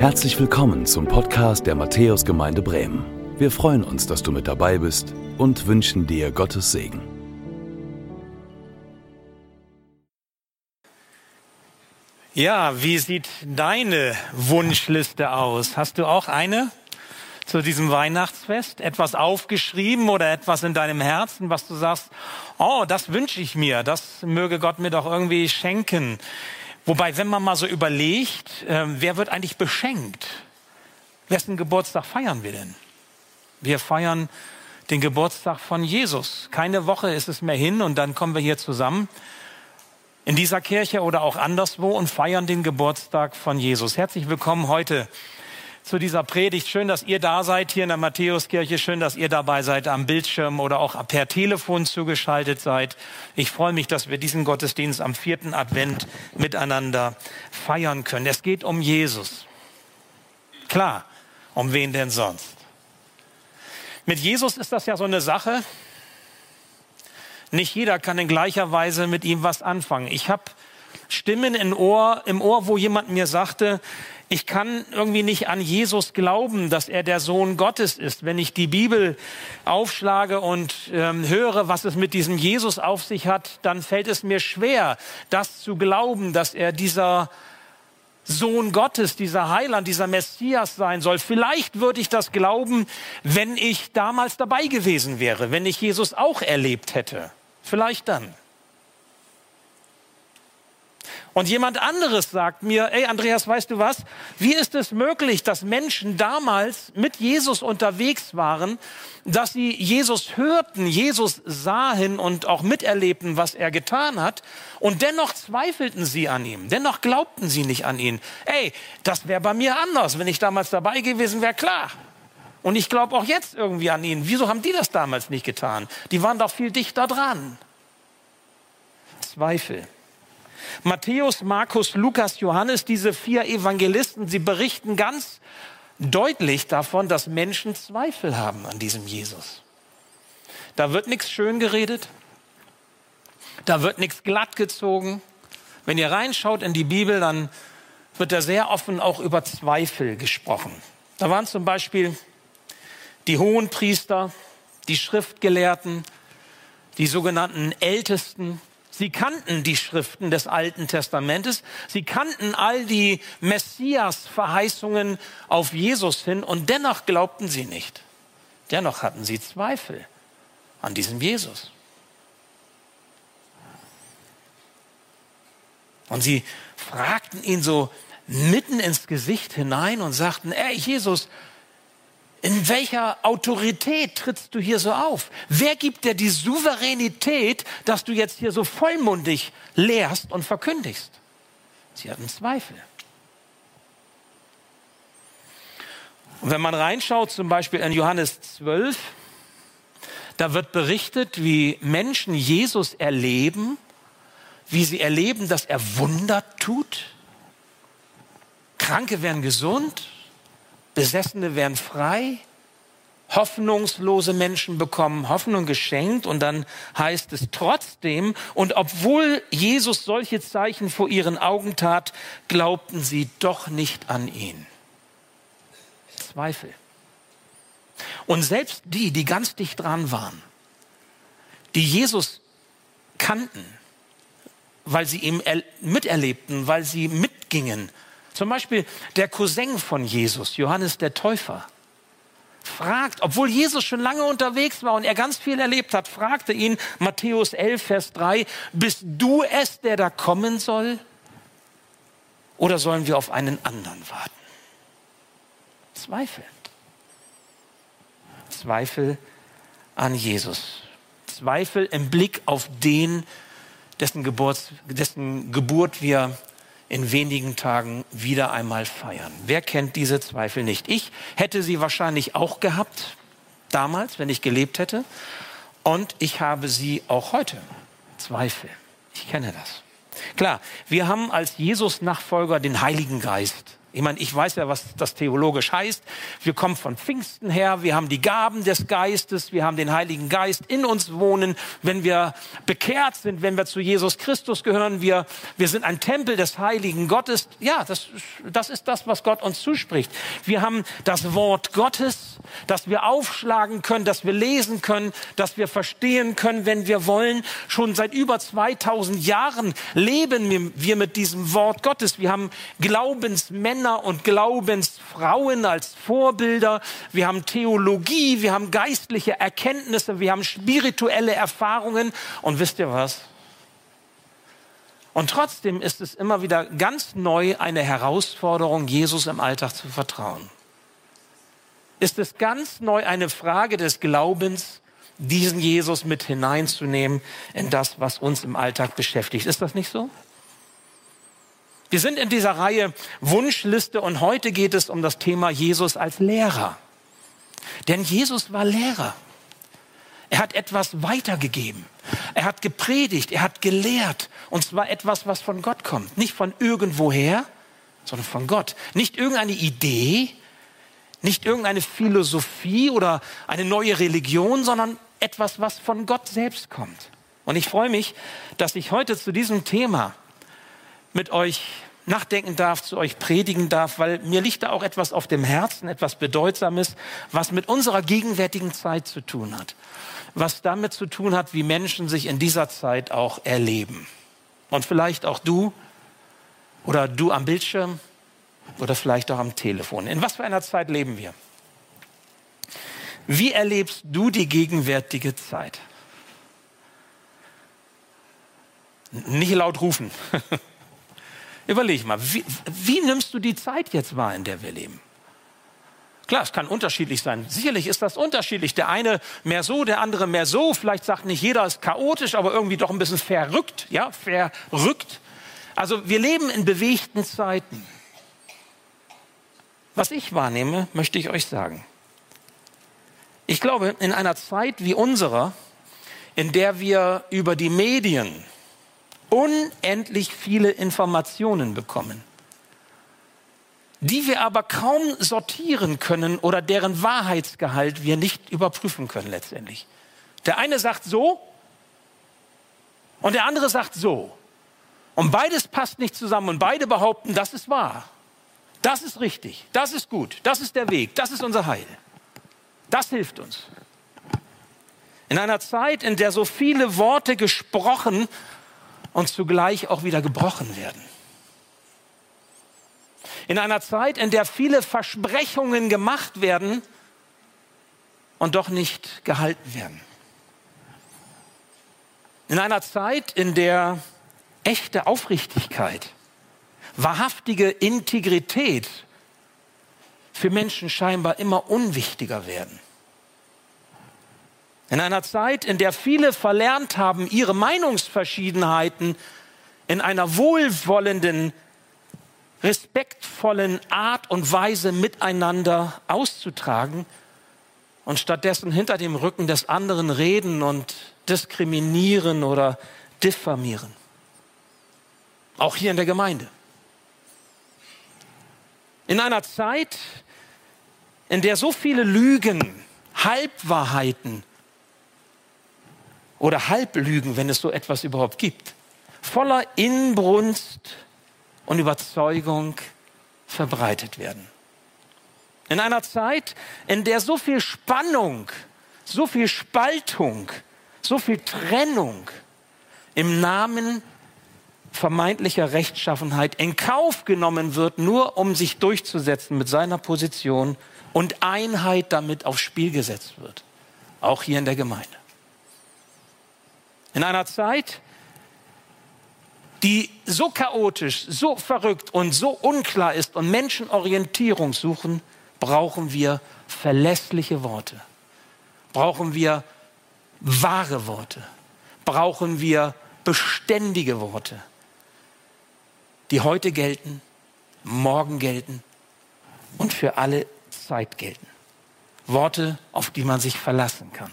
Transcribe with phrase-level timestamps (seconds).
[0.00, 3.04] Herzlich willkommen zum Podcast der Matthäusgemeinde Bremen.
[3.36, 7.02] Wir freuen uns, dass du mit dabei bist und wünschen dir Gottes Segen.
[12.32, 15.76] Ja, wie sieht deine Wunschliste aus?
[15.76, 16.70] Hast du auch eine
[17.44, 18.80] zu diesem Weihnachtsfest?
[18.80, 22.10] Etwas aufgeschrieben oder etwas in deinem Herzen, was du sagst,
[22.58, 26.20] oh, das wünsche ich mir, das möge Gott mir doch irgendwie schenken.
[26.88, 30.26] Wobei, wenn man mal so überlegt, äh, wer wird eigentlich beschenkt?
[31.28, 32.74] Wessen Geburtstag feiern wir denn?
[33.60, 34.30] Wir feiern
[34.88, 36.48] den Geburtstag von Jesus.
[36.50, 39.06] Keine Woche ist es mehr hin und dann kommen wir hier zusammen
[40.24, 43.98] in dieser Kirche oder auch anderswo und feiern den Geburtstag von Jesus.
[43.98, 45.08] Herzlich willkommen heute
[45.88, 46.68] zu dieser Predigt.
[46.68, 48.76] Schön, dass ihr da seid hier in der Matthäuskirche.
[48.76, 52.96] Schön, dass ihr dabei seid am Bildschirm oder auch per Telefon zugeschaltet seid.
[53.36, 57.16] Ich freue mich, dass wir diesen Gottesdienst am vierten Advent miteinander
[57.50, 58.26] feiern können.
[58.26, 59.46] Es geht um Jesus.
[60.68, 61.06] Klar,
[61.54, 62.54] um wen denn sonst?
[64.04, 65.62] Mit Jesus ist das ja so eine Sache.
[67.50, 70.08] Nicht jeder kann in gleicher Weise mit ihm was anfangen.
[70.08, 70.42] Ich habe
[71.08, 73.80] Stimmen im Ohr, im Ohr, wo jemand mir sagte,
[74.30, 78.24] ich kann irgendwie nicht an Jesus glauben, dass er der Sohn Gottes ist.
[78.24, 79.16] Wenn ich die Bibel
[79.64, 84.22] aufschlage und ähm, höre, was es mit diesem Jesus auf sich hat, dann fällt es
[84.22, 84.98] mir schwer,
[85.30, 87.30] das zu glauben, dass er dieser
[88.24, 91.18] Sohn Gottes, dieser Heiland, dieser Messias sein soll.
[91.18, 92.86] Vielleicht würde ich das glauben,
[93.22, 97.30] wenn ich damals dabei gewesen wäre, wenn ich Jesus auch erlebt hätte.
[97.62, 98.34] Vielleicht dann.
[101.38, 103.98] Und jemand anderes sagt mir, ey Andreas, weißt du was?
[104.40, 108.76] Wie ist es möglich, dass Menschen damals mit Jesus unterwegs waren,
[109.24, 114.42] dass sie Jesus hörten, Jesus sahen und auch miterlebten, was er getan hat,
[114.80, 118.20] und dennoch zweifelten sie an ihm, dennoch glaubten sie nicht an ihn.
[118.44, 118.72] Ey,
[119.04, 121.92] das wäre bei mir anders, wenn ich damals dabei gewesen wäre, klar.
[122.64, 124.22] Und ich glaube auch jetzt irgendwie an ihn.
[124.26, 125.86] Wieso haben die das damals nicht getan?
[126.10, 127.58] Die waren doch viel dichter dran.
[129.20, 129.86] Zweifel.
[130.82, 135.40] Matthäus, Markus, Lukas, Johannes, diese vier Evangelisten, sie berichten ganz
[135.98, 139.62] deutlich davon, dass Menschen Zweifel haben an diesem Jesus.
[140.76, 142.08] Da wird nichts schön geredet,
[143.64, 145.20] da wird nichts glatt gezogen.
[145.84, 147.48] Wenn ihr reinschaut in die Bibel, dann
[148.16, 150.72] wird da sehr offen auch über Zweifel gesprochen.
[151.18, 152.16] Da waren zum Beispiel
[153.26, 154.32] die Hohenpriester,
[154.86, 156.04] die Schriftgelehrten,
[156.96, 158.60] die sogenannten Ältesten,
[158.98, 161.62] Sie kannten die Schriften des Alten Testamentes.
[161.86, 168.02] Sie kannten all die Messias-Verheißungen auf Jesus hin und dennoch glaubten sie nicht.
[168.72, 170.04] Dennoch hatten sie Zweifel
[170.82, 171.70] an diesem Jesus.
[176.08, 176.42] Und sie
[176.74, 177.92] fragten ihn so
[178.26, 181.28] mitten ins Gesicht hinein und sagten, ey Jesus,
[182.40, 185.30] in welcher Autorität trittst du hier so auf?
[185.48, 191.10] Wer gibt dir die Souveränität, dass du jetzt hier so vollmundig lehrst und verkündigst?
[191.94, 192.76] Sie hatten Zweifel.
[196.40, 198.96] Und wenn man reinschaut, zum Beispiel in Johannes 12,
[200.36, 203.76] da wird berichtet, wie Menschen Jesus erleben,
[204.68, 207.06] wie sie erleben, dass er Wunder tut.
[208.76, 210.06] Kranke werden gesund,
[210.98, 212.38] Besessene werden frei,
[213.30, 216.64] hoffnungslose Menschen bekommen Hoffnung geschenkt und dann
[216.96, 222.12] heißt es trotzdem, und obwohl Jesus solche Zeichen vor ihren Augen tat,
[222.48, 224.66] glaubten sie doch nicht an ihn.
[226.16, 226.72] Zweifel.
[228.26, 230.42] Und selbst die, die ganz dicht dran waren,
[231.74, 232.40] die Jesus
[233.18, 233.64] kannten,
[234.84, 235.42] weil sie ihm
[235.80, 237.90] miterlebten, weil sie mitgingen,
[238.38, 241.66] zum Beispiel der Cousin von Jesus, Johannes der Täufer,
[242.62, 246.78] fragt, obwohl Jesus schon lange unterwegs war und er ganz viel erlebt hat, fragte ihn
[247.00, 251.00] Matthäus 11, Vers 3, bist du es, der da kommen soll?
[252.58, 254.30] Oder sollen wir auf einen anderen warten?
[255.94, 256.44] Zweifel.
[258.50, 259.18] Zweifel
[259.96, 260.82] an Jesus.
[261.26, 263.24] Zweifel im Blick auf den,
[263.98, 266.38] dessen, Geburts, dessen Geburt wir
[266.88, 269.32] in wenigen Tagen wieder einmal feiern.
[269.46, 270.88] Wer kennt diese Zweifel nicht?
[270.88, 273.16] Ich hätte sie wahrscheinlich auch gehabt,
[273.70, 275.04] damals, wenn ich gelebt hätte.
[275.82, 277.58] Und ich habe sie auch heute.
[278.16, 278.70] Zweifel.
[279.14, 279.82] Ich kenne das.
[280.36, 283.77] Klar, wir haben als Jesus-Nachfolger den Heiligen Geist.
[283.90, 286.02] Ich meine, ich weiß ja, was das theologisch heißt.
[286.42, 290.28] Wir kommen von Pfingsten her, wir haben die Gaben des Geistes, wir haben den Heiligen
[290.28, 291.56] Geist in uns wohnen.
[291.82, 292.34] Wenn wir
[292.66, 295.24] bekehrt sind, wenn wir zu Jesus Christus gehören, wir,
[295.56, 297.48] wir sind ein Tempel des Heiligen Gottes.
[297.60, 298.08] Ja, das,
[298.44, 300.12] das ist das, was Gott uns zuspricht.
[300.44, 302.36] Wir haben das Wort Gottes,
[302.66, 307.42] das wir aufschlagen können, das wir lesen können, das wir verstehen können, wenn wir wollen.
[307.68, 312.18] Schon seit über 2000 Jahren leben wir mit diesem Wort Gottes.
[312.18, 312.50] Wir haben
[312.80, 316.80] Glaubensmänner Männer und Glaubensfrauen als Vorbilder.
[317.12, 322.12] Wir haben Theologie, wir haben geistliche Erkenntnisse, wir haben spirituelle Erfahrungen.
[322.42, 323.20] Und wisst ihr was?
[325.14, 330.50] Und trotzdem ist es immer wieder ganz neu eine Herausforderung, Jesus im Alltag zu vertrauen.
[332.00, 334.80] Ist es ganz neu eine Frage des Glaubens,
[335.18, 337.20] diesen Jesus mit hineinzunehmen
[337.54, 339.46] in das, was uns im Alltag beschäftigt.
[339.46, 340.10] Ist das nicht so?
[341.90, 346.18] Wir sind in dieser Reihe Wunschliste und heute geht es um das Thema Jesus als
[346.18, 346.76] Lehrer.
[347.88, 349.14] Denn Jesus war Lehrer.
[350.30, 351.86] Er hat etwas weitergegeben.
[352.34, 354.28] Er hat gepredigt, er hat gelehrt.
[354.50, 356.18] Und zwar etwas, was von Gott kommt.
[356.18, 357.46] Nicht von irgendwoher,
[358.04, 358.76] sondern von Gott.
[358.92, 360.30] Nicht irgendeine Idee,
[361.22, 367.10] nicht irgendeine Philosophie oder eine neue Religion, sondern etwas, was von Gott selbst kommt.
[367.46, 368.14] Und ich freue mich,
[368.58, 370.14] dass ich heute zu diesem Thema
[371.12, 371.62] mit euch
[372.08, 375.88] nachdenken darf, zu euch predigen darf, weil mir liegt da auch etwas auf dem Herzen,
[375.88, 376.96] etwas Bedeutsames,
[377.32, 379.74] was mit unserer gegenwärtigen Zeit zu tun hat.
[380.34, 384.06] Was damit zu tun hat, wie Menschen sich in dieser Zeit auch erleben.
[384.70, 385.72] Und vielleicht auch du
[386.84, 388.00] oder du am Bildschirm
[388.78, 390.06] oder vielleicht auch am Telefon.
[390.06, 391.34] In was für einer Zeit leben wir?
[393.26, 395.80] Wie erlebst du die gegenwärtige Zeit?
[399.10, 400.10] Nicht laut rufen.
[401.68, 405.00] Überleg mal, wie, wie nimmst du die Zeit jetzt wahr, in der wir leben?
[406.26, 407.44] Klar, es kann unterschiedlich sein.
[407.48, 408.74] Sicherlich ist das unterschiedlich.
[408.74, 410.72] Der eine mehr so, der andere mehr so.
[410.72, 413.86] Vielleicht sagt nicht jeder ist chaotisch, aber irgendwie doch ein bisschen verrückt.
[413.90, 415.20] Ja, verrückt.
[415.76, 417.86] Also wir leben in bewegten Zeiten.
[419.94, 421.84] Was ich wahrnehme, möchte ich euch sagen.
[423.46, 425.52] Ich glaube, in einer Zeit wie unserer,
[426.34, 428.44] in der wir über die Medien,
[429.30, 432.22] unendlich viele Informationen bekommen,
[434.00, 439.86] die wir aber kaum sortieren können oder deren Wahrheitsgehalt wir nicht überprüfen können letztendlich.
[440.46, 441.40] Der eine sagt so
[443.20, 444.32] und der andere sagt so.
[445.14, 448.08] Und beides passt nicht zusammen und beide behaupten, das ist wahr.
[448.82, 451.86] Das ist richtig, das ist gut, das ist der Weg, das ist unser Heil.
[452.90, 453.64] Das hilft uns.
[455.28, 458.28] In einer Zeit, in der so viele Worte gesprochen
[459.18, 461.02] und zugleich auch wieder gebrochen werden.
[463.48, 466.82] In einer Zeit, in der viele Versprechungen gemacht werden
[468.38, 470.00] und doch nicht gehalten werden.
[472.46, 473.98] In einer Zeit, in der
[474.62, 476.10] echte Aufrichtigkeit,
[476.94, 478.88] wahrhaftige Integrität
[480.32, 482.78] für Menschen scheinbar immer unwichtiger werden.
[484.90, 489.16] In einer Zeit, in der viele verlernt haben, ihre Meinungsverschiedenheiten
[489.86, 491.52] in einer wohlwollenden,
[492.62, 497.04] respektvollen Art und Weise miteinander auszutragen
[498.04, 500.94] und stattdessen hinter dem Rücken des anderen reden und
[501.28, 502.78] diskriminieren oder
[503.22, 503.92] diffamieren.
[505.58, 506.48] Auch hier in der Gemeinde.
[509.06, 509.98] In einer Zeit,
[511.28, 512.82] in der so viele Lügen,
[513.14, 514.42] Halbwahrheiten
[516.38, 518.74] oder Halblügen, wenn es so etwas überhaupt gibt,
[519.22, 520.80] voller Inbrunst
[521.66, 522.76] und Überzeugung
[523.46, 524.46] verbreitet werden.
[525.68, 526.54] In einer Zeit,
[526.86, 528.50] in der so viel Spannung,
[529.04, 530.50] so viel Spaltung,
[531.02, 532.30] so viel Trennung
[533.14, 534.02] im Namen
[534.92, 540.76] vermeintlicher Rechtschaffenheit in Kauf genommen wird, nur um sich durchzusetzen mit seiner Position
[541.12, 543.64] und Einheit damit aufs Spiel gesetzt wird.
[544.20, 545.17] Auch hier in der Gemeinde.
[547.18, 548.00] In einer Zeit,
[549.82, 555.20] die so chaotisch, so verrückt und so unklar ist und Menschen Orientierung suchen,
[555.58, 558.00] brauchen wir verlässliche Worte.
[558.92, 559.64] Brauchen wir
[560.38, 561.42] wahre Worte.
[562.04, 562.94] Brauchen wir
[563.24, 564.62] beständige Worte,
[566.30, 567.20] die heute gelten,
[567.82, 568.80] morgen gelten
[569.76, 571.48] und für alle Zeit gelten.
[572.28, 574.30] Worte, auf die man sich verlassen kann.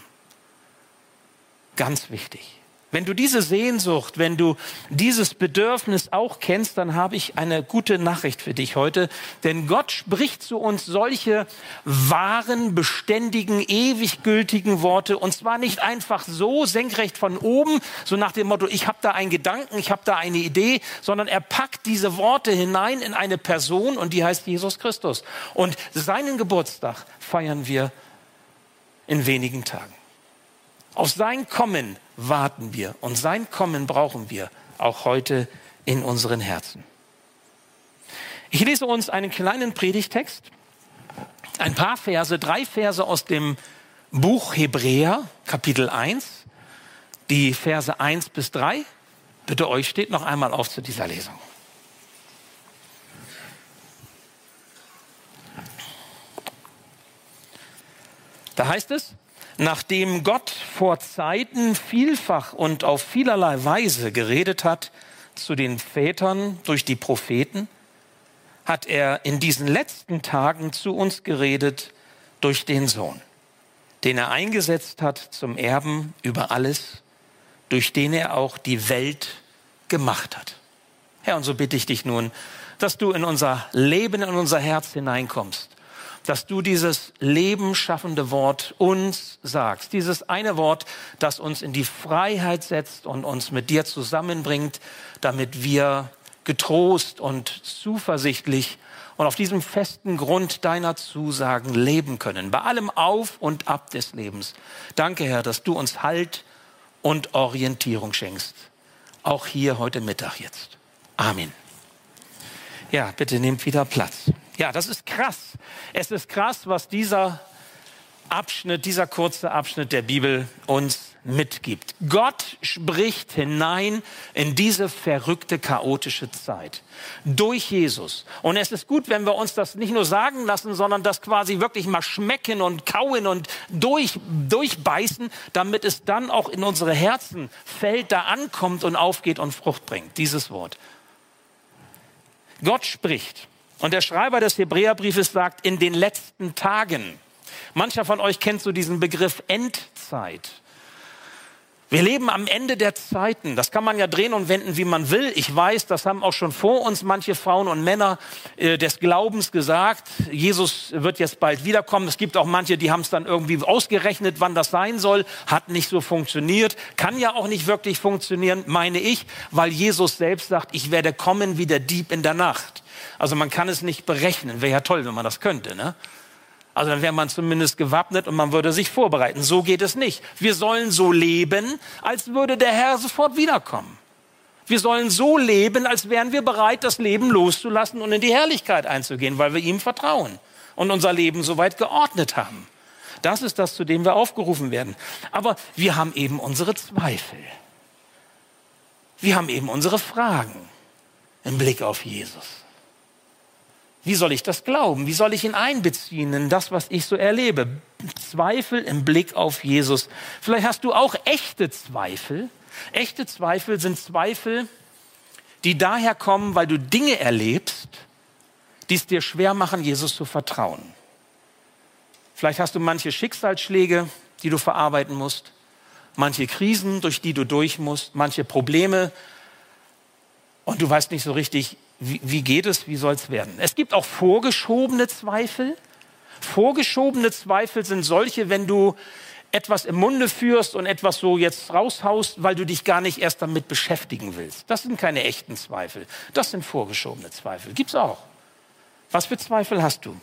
[1.74, 2.60] Ganz wichtig.
[2.92, 4.56] Wenn du diese Sehnsucht, wenn du
[4.90, 9.08] dieses Bedürfnis auch kennst, dann habe ich eine gute Nachricht für dich heute.
[9.42, 11.48] Denn Gott spricht zu uns solche
[11.84, 15.18] wahren, beständigen, ewig gültigen Worte.
[15.18, 19.10] Und zwar nicht einfach so senkrecht von oben, so nach dem Motto, ich habe da
[19.10, 23.36] einen Gedanken, ich habe da eine Idee, sondern er packt diese Worte hinein in eine
[23.36, 25.24] Person und die heißt Jesus Christus.
[25.54, 27.90] Und seinen Geburtstag feiern wir
[29.08, 29.95] in wenigen Tagen.
[30.96, 35.46] Auf sein Kommen warten wir und sein Kommen brauchen wir auch heute
[35.84, 36.82] in unseren Herzen.
[38.48, 40.42] Ich lese uns einen kleinen Predigtext,
[41.58, 43.58] ein paar Verse, drei Verse aus dem
[44.10, 46.44] Buch Hebräer, Kapitel 1,
[47.28, 48.82] die Verse 1 bis 3.
[49.44, 51.38] Bitte euch steht noch einmal auf zu dieser Lesung.
[58.54, 59.14] Da heißt es,
[59.58, 64.90] nachdem Gott vor Zeiten vielfach und auf vielerlei Weise geredet hat
[65.34, 67.68] zu den Vätern durch die Propheten,
[68.64, 71.92] hat er in diesen letzten Tagen zu uns geredet
[72.40, 73.20] durch den Sohn,
[74.04, 77.02] den er eingesetzt hat zum Erben über alles,
[77.68, 79.28] durch den er auch die Welt
[79.88, 80.56] gemacht hat.
[81.22, 82.30] Herr, und so bitte ich dich nun,
[82.78, 85.75] dass du in unser Leben, in unser Herz hineinkommst
[86.26, 89.92] dass du dieses lebenschaffende Wort uns sagst.
[89.92, 90.84] Dieses eine Wort,
[91.18, 94.80] das uns in die Freiheit setzt und uns mit dir zusammenbringt,
[95.20, 96.10] damit wir
[96.44, 98.78] getrost und zuversichtlich
[99.16, 102.50] und auf diesem festen Grund deiner Zusagen leben können.
[102.50, 104.54] Bei allem Auf und Ab des Lebens.
[104.94, 106.44] Danke, Herr, dass du uns Halt
[107.02, 108.54] und Orientierung schenkst.
[109.22, 110.76] Auch hier heute Mittag jetzt.
[111.16, 111.52] Amen.
[112.92, 114.30] Ja, bitte nehmt wieder Platz.
[114.56, 115.52] Ja, das ist krass.
[115.92, 117.40] Es ist krass, was dieser
[118.28, 121.94] Abschnitt, dieser kurze Abschnitt der Bibel uns mitgibt.
[122.08, 124.02] Gott spricht hinein
[124.34, 126.82] in diese verrückte, chaotische Zeit
[127.24, 128.24] durch Jesus.
[128.42, 131.60] Und es ist gut, wenn wir uns das nicht nur sagen lassen, sondern das quasi
[131.60, 137.50] wirklich mal schmecken und kauen und durch, durchbeißen, damit es dann auch in unsere Herzen
[137.64, 140.16] fällt, da ankommt und aufgeht und Frucht bringt.
[140.18, 140.78] Dieses Wort.
[142.62, 143.48] Gott spricht.
[143.78, 147.18] Und der Schreiber des Hebräerbriefes sagt, in den letzten Tagen.
[147.74, 150.50] Mancher von euch kennt so diesen Begriff Endzeit.
[151.88, 153.54] Wir leben am Ende der Zeiten.
[153.54, 155.30] Das kann man ja drehen und wenden, wie man will.
[155.36, 158.18] Ich weiß, das haben auch schon vor uns manche Frauen und Männer
[158.56, 160.08] äh, des Glaubens gesagt.
[160.32, 162.08] Jesus wird jetzt bald wiederkommen.
[162.08, 165.24] Es gibt auch manche, die haben es dann irgendwie ausgerechnet, wann das sein soll.
[165.46, 166.76] Hat nicht so funktioniert.
[166.96, 171.56] Kann ja auch nicht wirklich funktionieren, meine ich, weil Jesus selbst sagt, ich werde kommen
[171.56, 172.82] wie der Dieb in der Nacht.
[173.18, 174.60] Also man kann es nicht berechnen.
[174.60, 175.74] Wäre ja toll, wenn man das könnte.
[175.74, 175.94] Ne?
[176.74, 179.42] Also dann wäre man zumindest gewappnet und man würde sich vorbereiten.
[179.42, 180.22] So geht es nicht.
[180.38, 183.98] Wir sollen so leben, als würde der Herr sofort wiederkommen.
[184.66, 188.84] Wir sollen so leben, als wären wir bereit, das Leben loszulassen und in die Herrlichkeit
[188.84, 190.38] einzugehen, weil wir ihm vertrauen
[190.74, 192.66] und unser Leben soweit geordnet haben.
[193.22, 194.96] Das ist das, zu dem wir aufgerufen werden.
[195.32, 197.38] Aber wir haben eben unsere Zweifel.
[199.18, 200.68] Wir haben eben unsere Fragen
[201.42, 202.44] im Blick auf Jesus.
[204.06, 205.08] Wie soll ich das glauben?
[205.08, 207.66] Wie soll ich ihn einbeziehen in das, was ich so erlebe?
[208.14, 210.08] Zweifel im Blick auf Jesus.
[210.40, 212.48] Vielleicht hast du auch echte Zweifel.
[212.92, 214.68] Echte Zweifel sind Zweifel,
[215.64, 217.88] die daher kommen, weil du Dinge erlebst,
[218.90, 220.82] die es dir schwer machen, Jesus zu vertrauen.
[222.36, 224.08] Vielleicht hast du manche Schicksalsschläge,
[224.44, 225.50] die du verarbeiten musst,
[226.14, 229.10] manche Krisen, durch die du durch musst, manche Probleme
[230.64, 233.54] und du weißt nicht so richtig, wie, wie geht es, wie soll es werden?
[233.58, 235.76] Es gibt auch vorgeschobene Zweifel.
[236.40, 238.94] Vorgeschobene Zweifel sind solche, wenn du
[239.52, 243.40] etwas im Munde führst und etwas so jetzt raushaust, weil du dich gar nicht erst
[243.40, 244.64] damit beschäftigen willst.
[244.68, 246.06] Das sind keine echten Zweifel.
[246.34, 247.72] Das sind vorgeschobene Zweifel.
[247.72, 248.18] Gibt's auch.
[249.10, 250.14] Was für Zweifel hast du?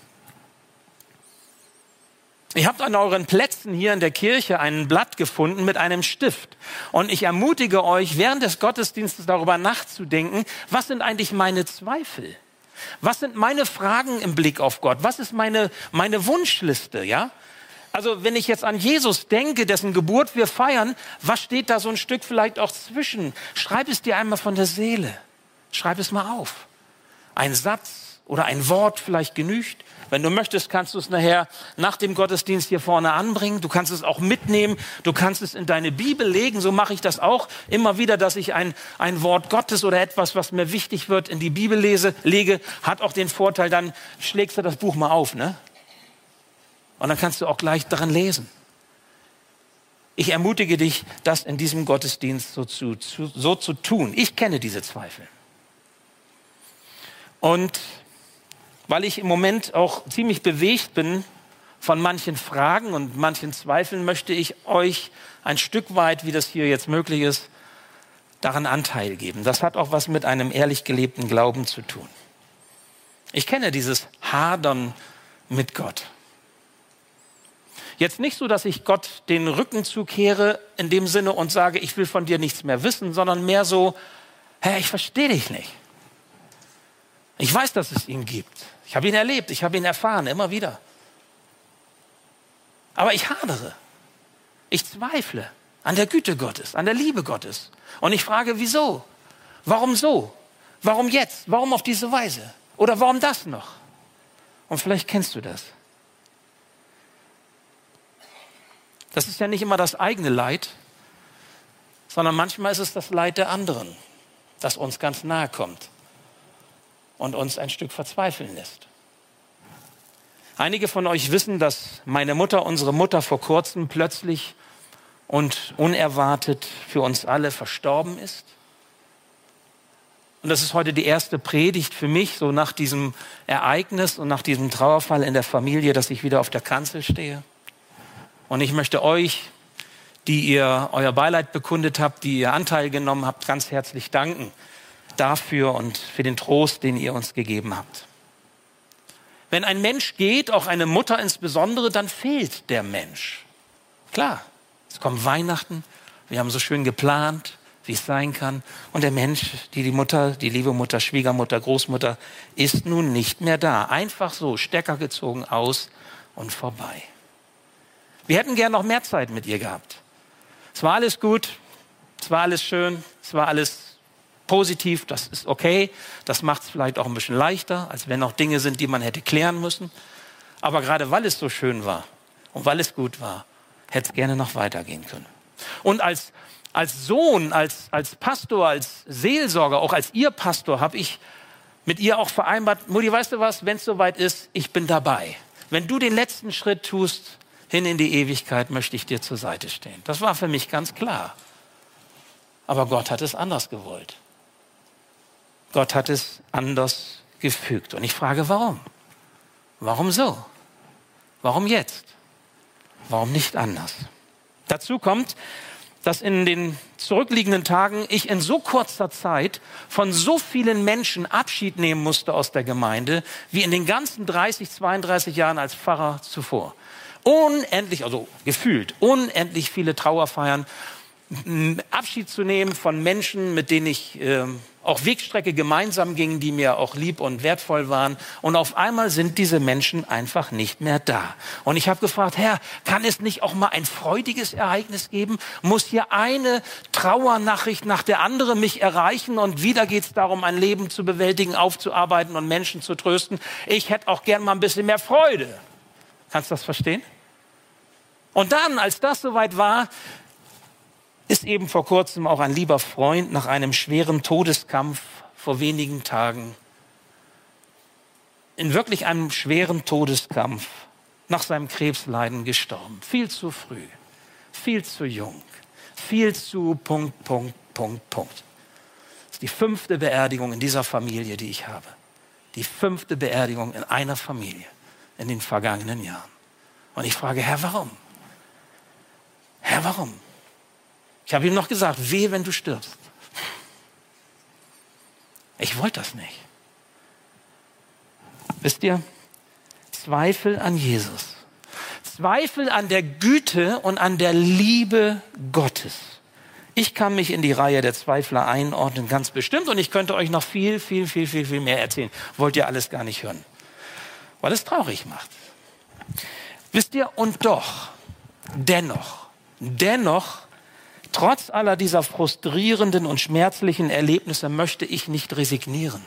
[2.55, 6.55] Ihr habt an euren Plätzen hier in der Kirche ein Blatt gefunden mit einem Stift.
[6.91, 12.36] Und ich ermutige euch, während des Gottesdienstes darüber nachzudenken, was sind eigentlich meine Zweifel?
[13.01, 15.00] Was sind meine Fragen im Blick auf Gott?
[15.01, 17.31] Was ist meine, meine Wunschliste, ja?
[17.91, 21.89] Also, wenn ich jetzt an Jesus denke, dessen Geburt wir feiern, was steht da so
[21.89, 23.33] ein Stück vielleicht auch zwischen?
[23.53, 25.15] Schreib es dir einmal von der Seele.
[25.72, 26.67] Schreib es mal auf.
[27.36, 29.84] Ein Satz oder ein Wort vielleicht genügt.
[30.10, 33.62] Wenn du möchtest, kannst du es nachher nach dem Gottesdienst hier vorne anbringen.
[33.62, 34.77] Du kannst es auch mitnehmen.
[35.01, 36.62] Du kannst es in deine Bibel legen.
[36.62, 40.36] So mache ich das auch immer wieder, dass ich ein, ein Wort Gottes oder etwas,
[40.36, 42.62] was mir wichtig wird, in die Bibel lese, lege.
[42.84, 45.56] Hat auch den Vorteil, dann schlägst du das Buch mal auf, ne?
[47.00, 48.50] Und dann kannst du auch gleich daran lesen.
[50.15, 54.13] Ich ermutige dich, das in diesem Gottesdienst so zu, zu, so zu tun.
[54.15, 55.27] Ich kenne diese Zweifel.
[57.39, 57.80] Und
[58.88, 61.24] weil ich im Moment auch ziemlich bewegt bin
[61.80, 65.12] von manchen Fragen und manchen Zweifeln, möchte ich euch
[65.44, 67.50] ein Stück weit, wie das hier jetzt möglich ist,
[68.42, 69.44] daran Anteil geben.
[69.44, 72.08] Das hat auch was mit einem ehrlich gelebten Glauben zu tun.
[73.32, 74.94] Ich kenne dieses Hadern
[75.50, 76.06] mit Gott.
[77.98, 81.96] Jetzt nicht so, dass ich Gott den Rücken zukehre in dem Sinne und sage, ich
[81.96, 83.96] will von dir nichts mehr wissen, sondern mehr so,
[84.60, 85.70] Herr, ich verstehe dich nicht.
[87.44, 88.58] Ich weiß, dass es ihn gibt.
[88.88, 90.80] Ich habe ihn erlebt, ich habe ihn erfahren, immer wieder.
[92.96, 93.76] Aber ich hadere.
[94.70, 95.52] Ich zweifle
[95.84, 97.70] an der Güte Gottes, an der Liebe Gottes.
[98.00, 99.04] Und ich frage, wieso?
[99.66, 100.34] Warum so?
[100.84, 101.44] Warum jetzt?
[101.48, 102.54] Warum auf diese Weise?
[102.78, 103.68] Oder warum das noch?
[104.70, 105.66] Und vielleicht kennst du das.
[109.12, 110.70] Das ist ja nicht immer das eigene Leid,
[112.08, 113.94] sondern manchmal ist es das Leid der anderen,
[114.62, 115.90] das uns ganz nahe kommt
[117.24, 118.86] und uns ein Stück verzweifeln lässt.
[120.58, 124.56] Einige von euch wissen, dass meine Mutter, unsere Mutter, vor kurzem plötzlich
[125.30, 128.44] und unerwartet für uns alle verstorben ist.
[130.42, 133.13] Und das ist heute die erste Predigt für mich, so nach diesem
[133.48, 137.42] Ereignis und nach diesem Trauerfall in der Familie, dass ich wieder auf der Kanzel stehe.
[138.50, 139.44] Und ich möchte euch,
[140.27, 144.51] die ihr euer Beileid bekundet habt, die ihr Anteil genommen habt, ganz herzlich danken
[145.17, 148.05] dafür und für den Trost, den ihr uns gegeben habt.
[149.50, 153.46] Wenn ein Mensch geht, auch eine Mutter insbesondere, dann fehlt der Mensch.
[154.12, 154.41] Klar,
[154.89, 155.84] es kommt Weihnachten,
[156.29, 158.63] wir haben so schön geplant, wie es sein kann.
[158.93, 162.17] Und der Mensch, die, die Mutter, die liebe Mutter, Schwiegermutter, Großmutter,
[162.55, 163.86] ist nun nicht mehr da.
[163.86, 165.89] Einfach so, Stecker gezogen aus
[166.36, 167.03] und vorbei.
[168.25, 169.98] Wir hätten gern noch mehr Zeit mit ihr gehabt.
[170.74, 171.50] Es war alles gut,
[172.22, 173.83] es war alles schön, es war alles
[174.48, 175.90] positiv, das ist okay.
[176.26, 179.02] Das macht es vielleicht auch ein bisschen leichter, als wenn noch Dinge sind, die man
[179.02, 179.92] hätte klären müssen.
[180.62, 182.04] Aber gerade weil es so schön war
[182.54, 183.46] und weil es gut war,
[183.90, 185.26] hätte es gerne noch weitergehen können.
[185.84, 186.32] Und als,
[186.72, 191.20] als Sohn, als, als Pastor, als Seelsorger, auch als ihr Pastor, habe ich
[191.86, 195.36] mit ihr auch vereinbart, Mutti, weißt du was, wenn es soweit ist, ich bin dabei.
[195.70, 199.70] Wenn du den letzten Schritt tust, hin in die Ewigkeit, möchte ich dir zur Seite
[199.70, 200.01] stehen.
[200.03, 201.36] Das war für mich ganz klar.
[202.68, 204.16] Aber Gott hat es anders gewollt.
[205.74, 207.94] Gott hat es anders gefügt.
[207.94, 208.79] Und ich frage, warum?
[209.79, 210.38] Warum so?
[211.42, 212.05] Warum jetzt?
[213.09, 213.94] Warum nicht anders?
[214.68, 215.36] Dazu kommt,
[216.03, 221.77] dass in den zurückliegenden Tagen ich in so kurzer Zeit von so vielen Menschen Abschied
[221.77, 226.75] nehmen musste aus der Gemeinde, wie in den ganzen 30, 32 Jahren als Pfarrer zuvor.
[227.24, 230.66] Unendlich, also gefühlt, unendlich viele Trauerfeiern,
[231.91, 234.46] Abschied zu nehmen von Menschen, mit denen ich äh,
[234.83, 238.17] auch Wegstrecke gemeinsam gingen, die mir auch lieb und wertvoll waren.
[238.41, 241.35] Und auf einmal sind diese Menschen einfach nicht mehr da.
[241.63, 245.37] Und ich habe gefragt, Herr, kann es nicht auch mal ein freudiges Ereignis geben?
[245.61, 249.37] Muss hier eine Trauernachricht nach der anderen mich erreichen?
[249.37, 253.39] Und wieder geht es darum, ein Leben zu bewältigen, aufzuarbeiten und Menschen zu trösten.
[253.67, 255.48] Ich hätte auch gern mal ein bisschen mehr Freude.
[256.31, 257.01] Kannst du das verstehen?
[258.33, 259.87] Und dann, als das soweit war,
[261.27, 265.01] ist eben vor kurzem auch ein lieber Freund nach einem schweren Todeskampf
[265.36, 266.55] vor wenigen Tagen
[268.55, 270.68] in wirklich einem schweren Todeskampf
[271.27, 273.00] nach seinem Krebsleiden gestorben.
[273.01, 273.88] Viel zu früh,
[274.51, 275.42] viel zu jung,
[275.96, 278.44] viel zu Punkt, Punkt, Punkt, Punkt.
[279.27, 281.88] Das ist die fünfte Beerdigung in dieser Familie, die ich habe.
[282.55, 284.68] Die fünfte Beerdigung in einer Familie
[285.18, 286.29] in den vergangenen Jahren.
[286.94, 287.90] Und ich frage, Herr, warum?
[289.62, 290.14] Herr, warum?
[291.25, 292.98] Ich habe ihm noch gesagt, wehe, wenn du stirbst.
[295.57, 296.40] Ich wollte das nicht.
[298.62, 299.01] Wisst ihr,
[299.92, 301.36] Zweifel an Jesus.
[302.03, 305.94] Zweifel an der Güte und an der Liebe Gottes.
[306.75, 309.70] Ich kann mich in die Reihe der Zweifler einordnen, ganz bestimmt.
[309.70, 312.09] Und ich könnte euch noch viel, viel, viel, viel, viel mehr erzählen.
[312.38, 313.44] Wollt ihr alles gar nicht hören.
[314.42, 315.29] Weil es traurig macht.
[316.72, 317.90] Wisst ihr, und doch,
[318.55, 319.27] dennoch,
[319.59, 320.40] dennoch
[321.14, 326.04] Trotz aller dieser frustrierenden und schmerzlichen Erlebnisse möchte ich nicht resignieren,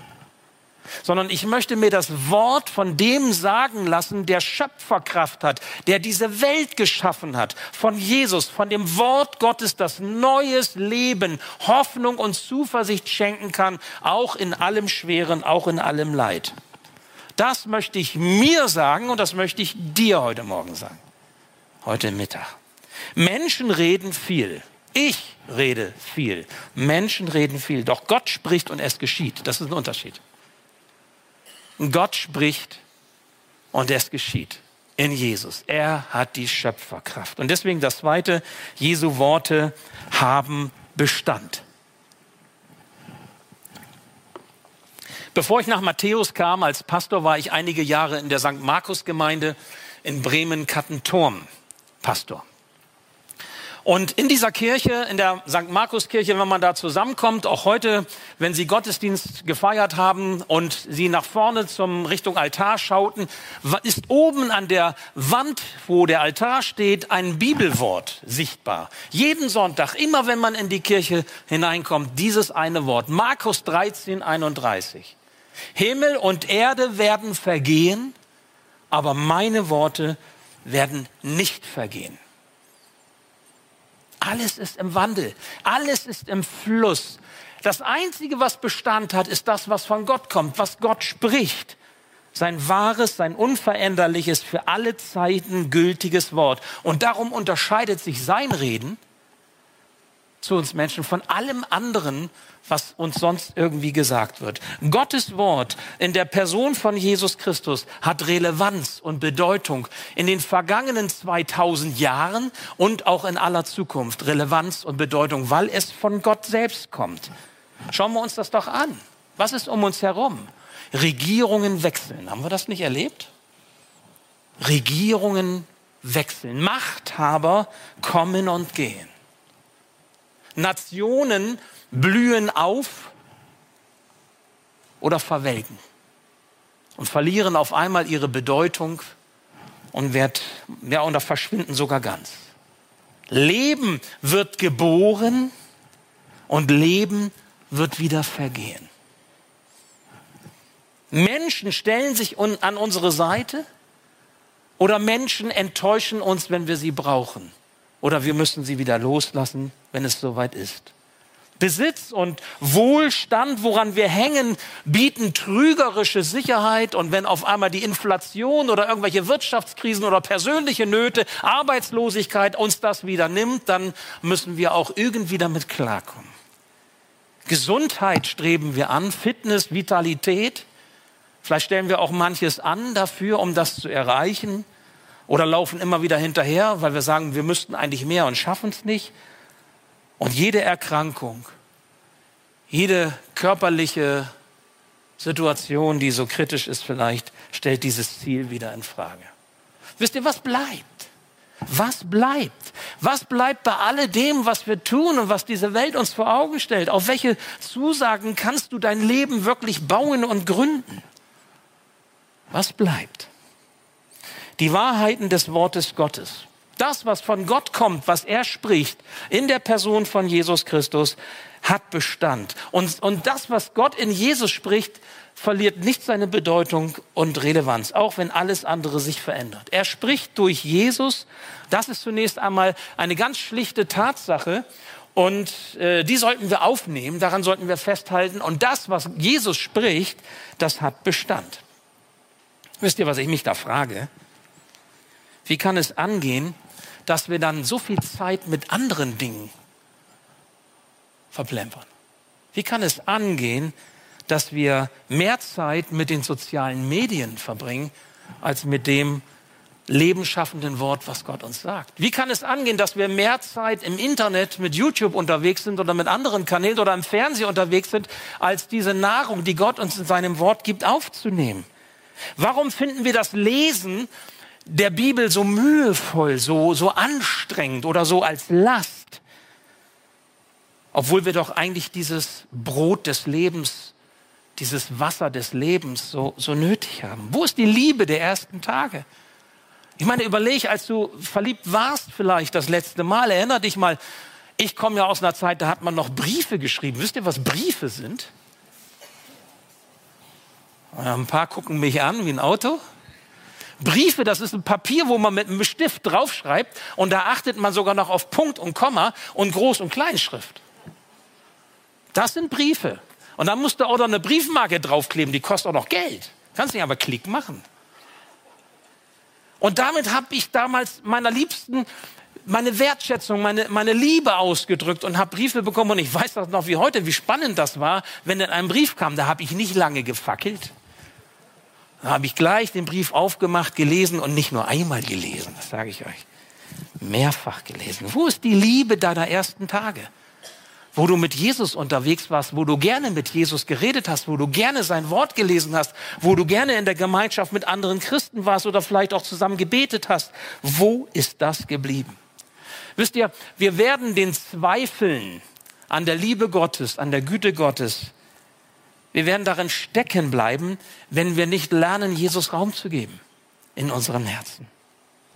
[1.05, 6.41] sondern ich möchte mir das Wort von dem sagen lassen, der Schöpferkraft hat, der diese
[6.41, 11.39] Welt geschaffen hat, von Jesus, von dem Wort Gottes, das neues Leben,
[11.69, 16.53] Hoffnung und Zuversicht schenken kann, auch in allem Schweren, auch in allem Leid.
[17.37, 20.99] Das möchte ich mir sagen und das möchte ich dir heute Morgen sagen,
[21.85, 22.57] heute Mittag.
[23.15, 24.63] Menschen reden viel.
[24.97, 26.47] Ich rede viel.
[26.75, 27.85] Menschen reden viel.
[27.85, 29.47] Doch Gott spricht und es geschieht.
[29.47, 30.23] Das ist ein Unterschied.
[31.93, 32.79] Gott spricht
[33.73, 34.59] und es geschieht
[34.97, 35.65] in Jesus.
[35.67, 37.39] Er hat die Schöpferkraft.
[37.39, 38.43] Und deswegen das zweite,
[38.77, 39.75] Jesu Worte
[40.13, 41.63] haben Bestand.
[45.35, 48.63] Bevor ich nach Matthäus kam als Pastor, war ich einige Jahre in der St.
[48.63, 49.57] Markus Gemeinde
[50.05, 51.47] in Bremen-Kattenturm
[52.01, 52.47] Pastor.
[53.87, 55.71] Und in dieser Kirche, in der St.
[55.71, 58.05] Markus Kirche, wenn man da zusammenkommt, auch heute,
[58.41, 63.29] wenn Sie Gottesdienst gefeiert haben und Sie nach vorne zum Richtung Altar schauten,
[63.85, 68.91] ist oben an der Wand, wo der Altar steht, ein Bibelwort sichtbar.
[69.11, 73.09] Jeden Sonntag, immer wenn man in die Kirche hineinkommt, dieses eine Wort.
[73.09, 75.17] Markus 13, 31.
[75.75, 78.15] Himmel und Erde werden vergehen,
[78.91, 80.17] aber meine Worte
[80.65, 82.19] werden nicht vergehen.
[84.27, 85.35] Alles ist im Wandel.
[85.63, 87.19] Alles ist im Fluss.
[87.63, 91.77] Das Einzige, was Bestand hat, ist das, was von Gott kommt, was Gott spricht.
[92.33, 96.61] Sein wahres, sein unveränderliches, für alle Zeiten gültiges Wort.
[96.83, 98.99] Und darum unterscheidet sich sein Reden
[100.47, 102.31] zu uns Menschen von allem anderen,
[102.69, 104.61] was uns sonst irgendwie gesagt wird.
[104.91, 111.09] Gottes Wort in der Person von Jesus Christus hat Relevanz und Bedeutung in den vergangenen
[111.09, 114.27] 2000 Jahren und auch in aller Zukunft.
[114.27, 117.31] Relevanz und Bedeutung, weil es von Gott selbst kommt.
[117.91, 118.99] Schauen wir uns das doch an.
[119.37, 120.49] Was ist um uns herum?
[120.93, 122.31] Regierungen wechseln.
[122.31, 123.29] Haben wir das nicht erlebt?
[124.67, 125.67] Regierungen
[126.03, 126.61] wechseln.
[126.61, 127.69] Machthaber
[128.01, 129.09] kommen und gehen.
[130.57, 131.59] Nationen
[131.91, 133.11] blühen auf
[135.01, 135.79] oder verwelken
[136.97, 139.03] und verlieren auf einmal ihre Bedeutung
[139.93, 140.43] und, wird,
[140.83, 142.33] ja, und verschwinden sogar ganz.
[143.29, 145.51] Leben wird geboren
[146.49, 147.33] und Leben
[147.71, 148.89] wird wieder vergehen.
[151.11, 153.65] Menschen stellen sich an unsere Seite
[154.79, 157.51] oder Menschen enttäuschen uns, wenn wir sie brauchen.
[158.07, 160.93] Oder wir müssen sie wieder loslassen, wenn es soweit ist.
[161.59, 166.95] Besitz und Wohlstand, woran wir hängen, bieten trügerische Sicherheit.
[166.95, 173.05] Und wenn auf einmal die Inflation oder irgendwelche Wirtschaftskrisen oder persönliche Nöte, Arbeitslosigkeit uns das
[173.05, 173.93] wieder nimmt, dann
[174.23, 176.31] müssen wir auch irgendwie damit klarkommen.
[177.49, 180.65] Gesundheit streben wir an, Fitness, Vitalität.
[181.43, 184.65] Vielleicht stellen wir auch manches an dafür, um das zu erreichen.
[185.27, 188.85] Oder laufen immer wieder hinterher, weil wir sagen, wir müssten eigentlich mehr und schaffen es
[188.85, 189.13] nicht.
[190.19, 191.45] Und jede Erkrankung,
[192.69, 194.29] jede körperliche
[195.19, 199.23] Situation, die so kritisch ist vielleicht, stellt dieses Ziel wieder in Frage.
[199.99, 201.09] Wisst ihr, was bleibt?
[201.61, 202.73] Was bleibt?
[203.01, 206.91] Was bleibt bei alledem, was wir tun und was diese Welt uns vor Augen stellt?
[206.91, 211.03] Auf welche Zusagen kannst du dein Leben wirklich bauen und gründen?
[212.51, 213.29] Was bleibt?
[214.61, 216.47] Die Wahrheiten des Wortes Gottes.
[216.79, 218.99] Das, was von Gott kommt, was er spricht,
[219.31, 221.17] in der Person von Jesus Christus,
[221.63, 222.55] hat Bestand.
[222.71, 225.01] Und, und das, was Gott in Jesus spricht,
[225.35, 229.69] verliert nicht seine Bedeutung und Relevanz, auch wenn alles andere sich verändert.
[229.71, 231.27] Er spricht durch Jesus.
[231.71, 234.65] Das ist zunächst einmal eine ganz schlichte Tatsache.
[235.15, 238.41] Und äh, die sollten wir aufnehmen, daran sollten wir festhalten.
[238.41, 240.19] Und das, was Jesus spricht,
[240.59, 241.61] das hat Bestand.
[242.81, 244.09] Wisst ihr, was ich mich da frage?
[245.47, 246.55] Wie kann es angehen,
[247.07, 249.51] dass wir dann so viel Zeit mit anderen Dingen
[251.31, 251.85] verplempern?
[252.53, 253.73] Wie kann es angehen,
[254.27, 257.91] dass wir mehr Zeit mit den sozialen Medien verbringen,
[258.41, 259.23] als mit dem
[259.87, 261.93] lebensschaffenden Wort, was Gott uns sagt?
[261.97, 265.95] Wie kann es angehen, dass wir mehr Zeit im Internet mit YouTube unterwegs sind oder
[265.95, 268.09] mit anderen Kanälen oder im Fernsehen unterwegs sind,
[268.41, 271.65] als diese Nahrung, die Gott uns in seinem Wort gibt, aufzunehmen?
[272.37, 274.09] Warum finden wir das Lesen
[274.67, 279.21] der Bibel so mühevoll, so, so anstrengend oder so als Last,
[280.93, 283.95] obwohl wir doch eigentlich dieses Brot des Lebens,
[284.59, 287.29] dieses Wasser des Lebens so, so nötig haben.
[287.31, 289.05] Wo ist die Liebe der ersten Tage?
[289.99, 293.99] Ich meine, überleg, als du verliebt warst vielleicht das letzte Mal, erinner dich mal,
[294.57, 296.99] ich komme ja aus einer Zeit, da hat man noch Briefe geschrieben.
[297.01, 298.31] Wisst ihr, was Briefe sind?
[300.97, 302.81] Ein paar gucken mich an wie ein Auto.
[303.81, 307.73] Briefe, das ist ein Papier, wo man mit einem Stift draufschreibt und da achtet man
[307.73, 310.61] sogar noch auf Punkt und Komma und Groß- und Kleinschrift.
[312.13, 312.99] Das sind Briefe.
[313.37, 316.31] Und dann musst du auch noch eine Briefmarke draufkleben, die kostet auch noch Geld.
[316.55, 317.63] Kannst nicht aber Klick machen.
[319.59, 321.87] Und damit habe ich damals meiner Liebsten
[322.47, 325.91] meine Wertschätzung, meine, meine Liebe ausgedrückt und habe Briefe bekommen.
[325.91, 328.97] Und ich weiß das noch wie heute, wie spannend das war, wenn dann ein Brief
[328.97, 329.17] kam.
[329.17, 330.71] Da habe ich nicht lange gefackelt.
[332.03, 335.91] Da habe ich gleich den Brief aufgemacht, gelesen und nicht nur einmal gelesen, das sage
[335.91, 336.27] ich euch.
[337.01, 338.07] Mehrfach gelesen.
[338.13, 340.01] Wo ist die Liebe deiner ersten Tage?
[340.95, 344.49] Wo du mit Jesus unterwegs warst, wo du gerne mit Jesus geredet hast, wo du
[344.49, 348.67] gerne sein Wort gelesen hast, wo du gerne in der Gemeinschaft mit anderen Christen warst
[348.67, 350.33] oder vielleicht auch zusammen gebetet hast.
[350.63, 352.17] Wo ist das geblieben?
[352.97, 355.43] Wisst ihr, wir werden den Zweifeln
[355.89, 358.07] an der Liebe Gottes, an der Güte Gottes,
[359.17, 360.77] wir werden darin stecken bleiben,
[361.09, 363.19] wenn wir nicht lernen, Jesus Raum zu geben
[363.75, 364.69] in unserem Herzen.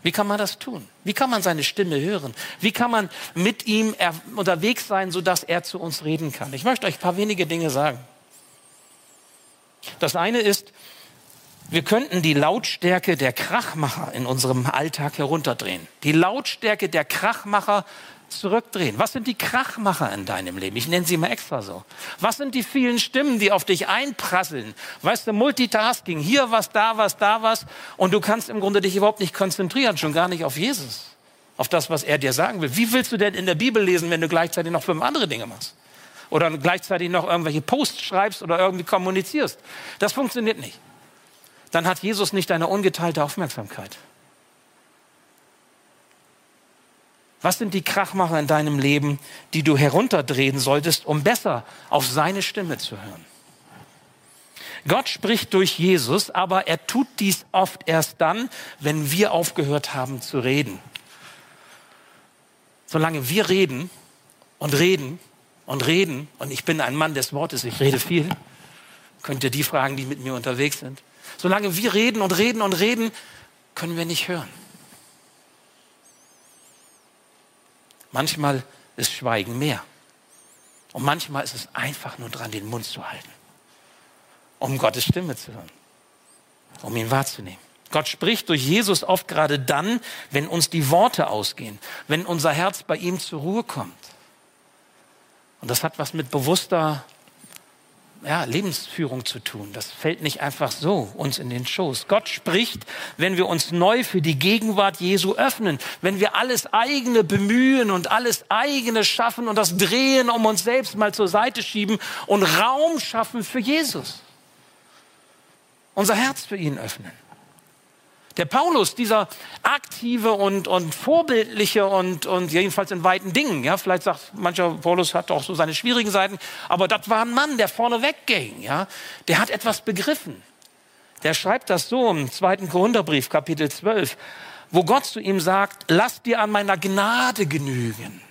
[0.03, 0.87] Wie kann man das tun?
[1.03, 2.35] Wie kann man seine Stimme hören?
[2.61, 3.95] Wie kann man mit ihm
[4.37, 6.53] unterwegs sein, sodass er zu uns reden kann?
[6.53, 7.99] Ich möchte euch ein paar wenige Dinge sagen.
[9.99, 10.75] Das eine ist,
[11.71, 15.89] wir könnten die Lautstärke der Krachmacher in unserem Alltag herunterdrehen.
[16.03, 17.87] Die Lautstärke der Krachmacher
[18.33, 18.99] zurückdrehen.
[18.99, 20.77] Was sind die Krachmacher in deinem Leben?
[20.77, 21.85] Ich nenne sie mal extra so.
[22.19, 24.75] Was sind die vielen Stimmen, die auf dich einprasseln?
[25.03, 27.67] Weißt du, Multitasking, hier was, da was, da was.
[27.97, 31.03] Und du kannst im Grunde dich überhaupt nicht konzentrieren, schon gar nicht auf Jesus.
[31.57, 32.77] Auf das, was er dir sagen will.
[32.77, 35.47] Wie willst du denn in der Bibel lesen, wenn du gleichzeitig noch fünf andere Dinge
[35.47, 35.75] machst?
[36.31, 39.59] Oder gleichzeitig noch irgendwelche Posts schreibst oder irgendwie kommunizierst?
[39.99, 40.79] Das funktioniert nicht
[41.71, 43.97] dann hat Jesus nicht deine ungeteilte Aufmerksamkeit.
[47.43, 49.19] Was sind die Krachmacher in deinem Leben,
[49.55, 53.25] die du herunterdrehen solltest, um besser auf seine Stimme zu hören?
[54.87, 58.49] Gott spricht durch Jesus, aber er tut dies oft erst dann,
[58.79, 60.79] wenn wir aufgehört haben zu reden.
[62.87, 63.91] Solange wir reden
[64.59, 65.19] und reden
[65.67, 68.29] und reden, und ich bin ein Mann des Wortes, ich rede viel,
[69.23, 71.03] könnt ihr die fragen, die mit mir unterwegs sind.
[71.37, 73.13] Solange wir reden und reden und reden,
[73.75, 74.49] können wir nicht hören.
[78.13, 78.63] Manchmal
[78.97, 79.83] ist Schweigen mehr.
[80.93, 83.29] Und manchmal ist es einfach nur dran, den Mund zu halten,
[84.59, 85.71] um Gottes Stimme zu hören,
[86.83, 87.59] um ihn wahrzunehmen.
[87.93, 92.83] Gott spricht durch Jesus oft gerade dann, wenn uns die Worte ausgehen, wenn unser Herz
[92.83, 93.95] bei ihm zur Ruhe kommt.
[95.61, 97.05] Und das hat was mit bewusster
[98.23, 99.71] ja, Lebensführung zu tun.
[99.73, 102.07] Das fällt nicht einfach so uns in den Schoß.
[102.07, 102.85] Gott spricht,
[103.17, 108.11] wenn wir uns neu für die Gegenwart Jesu öffnen, wenn wir alles eigene bemühen und
[108.11, 113.01] alles eigene schaffen und das drehen, um uns selbst mal zur Seite schieben und Raum
[113.01, 114.21] schaffen für Jesus.
[115.95, 117.11] Unser Herz für ihn öffnen.
[118.41, 119.29] Der Paulus, dieser
[119.63, 125.15] aktive und, und vorbildliche und, und jedenfalls in weiten Dingen, ja, vielleicht sagt mancher Paulus
[125.15, 128.87] hat auch so seine schwierigen Seiten, aber das war ein Mann, der vorne wegging, ja,
[129.29, 130.43] der hat etwas begriffen.
[131.23, 134.17] Der schreibt das so im zweiten Korintherbrief, Kapitel 12,
[134.71, 138.23] wo Gott zu ihm sagt, lass dir an meiner Gnade genügen.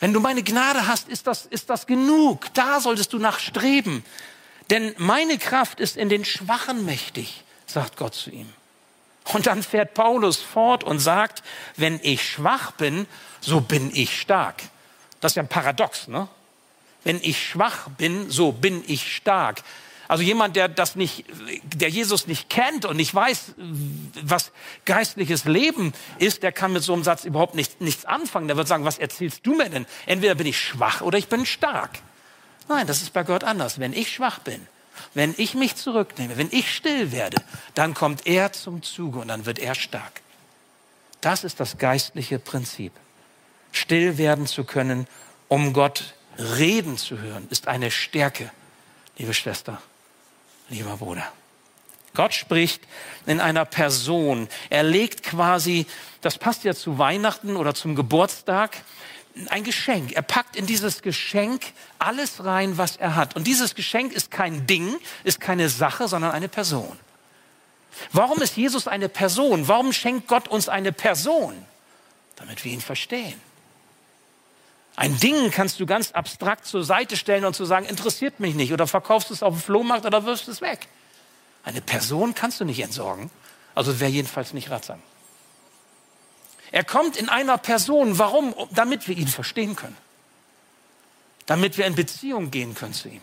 [0.00, 2.52] Wenn du meine Gnade hast, ist das, ist das genug.
[2.52, 4.04] Da solltest du nach streben.
[4.68, 8.52] Denn meine Kraft ist in den Schwachen mächtig sagt Gott zu ihm.
[9.32, 11.42] Und dann fährt Paulus fort und sagt,
[11.76, 13.06] wenn ich schwach bin,
[13.40, 14.62] so bin ich stark.
[15.20, 16.28] Das ist ja ein Paradox, ne?
[17.04, 19.62] Wenn ich schwach bin, so bin ich stark.
[20.08, 21.26] Also jemand, der das nicht,
[21.62, 23.54] der Jesus nicht kennt und nicht weiß,
[24.22, 24.52] was
[24.86, 28.48] geistliches Leben ist, der kann mit so einem Satz überhaupt nicht, nichts anfangen.
[28.48, 29.86] Der wird sagen, was erzählst du mir denn?
[30.06, 31.98] Entweder bin ich schwach oder ich bin stark.
[32.68, 33.78] Nein, das ist bei Gott anders.
[33.78, 34.66] Wenn ich schwach bin,
[35.14, 37.42] wenn ich mich zurücknehme, wenn ich still werde,
[37.74, 40.20] dann kommt er zum Zuge und dann wird er stark.
[41.20, 42.92] Das ist das geistliche Prinzip.
[43.72, 45.06] Still werden zu können,
[45.48, 48.50] um Gott reden zu hören, ist eine Stärke,
[49.16, 49.82] liebe Schwester,
[50.68, 51.26] lieber Bruder.
[52.14, 52.82] Gott spricht
[53.26, 54.48] in einer Person.
[54.70, 55.86] Er legt quasi,
[56.20, 58.76] das passt ja zu Weihnachten oder zum Geburtstag,
[59.48, 60.12] ein Geschenk.
[60.12, 61.62] Er packt in dieses Geschenk
[61.98, 63.36] alles rein, was er hat.
[63.36, 66.98] Und dieses Geschenk ist kein Ding, ist keine Sache, sondern eine Person.
[68.12, 69.68] Warum ist Jesus eine Person?
[69.68, 71.54] Warum schenkt Gott uns eine Person?
[72.36, 73.40] Damit wir ihn verstehen.
[74.96, 78.72] Ein Ding kannst du ganz abstrakt zur Seite stellen und zu sagen, interessiert mich nicht
[78.72, 80.88] oder verkaufst es auf dem Flohmarkt oder wirfst es weg.
[81.62, 83.30] Eine Person kannst du nicht entsorgen.
[83.74, 85.00] Also wäre jedenfalls nicht ratsam.
[86.78, 88.20] Er kommt in einer Person.
[88.20, 88.54] Warum?
[88.70, 89.96] Damit wir ihn verstehen können.
[91.44, 93.20] Damit wir in Beziehung gehen können zu ihm.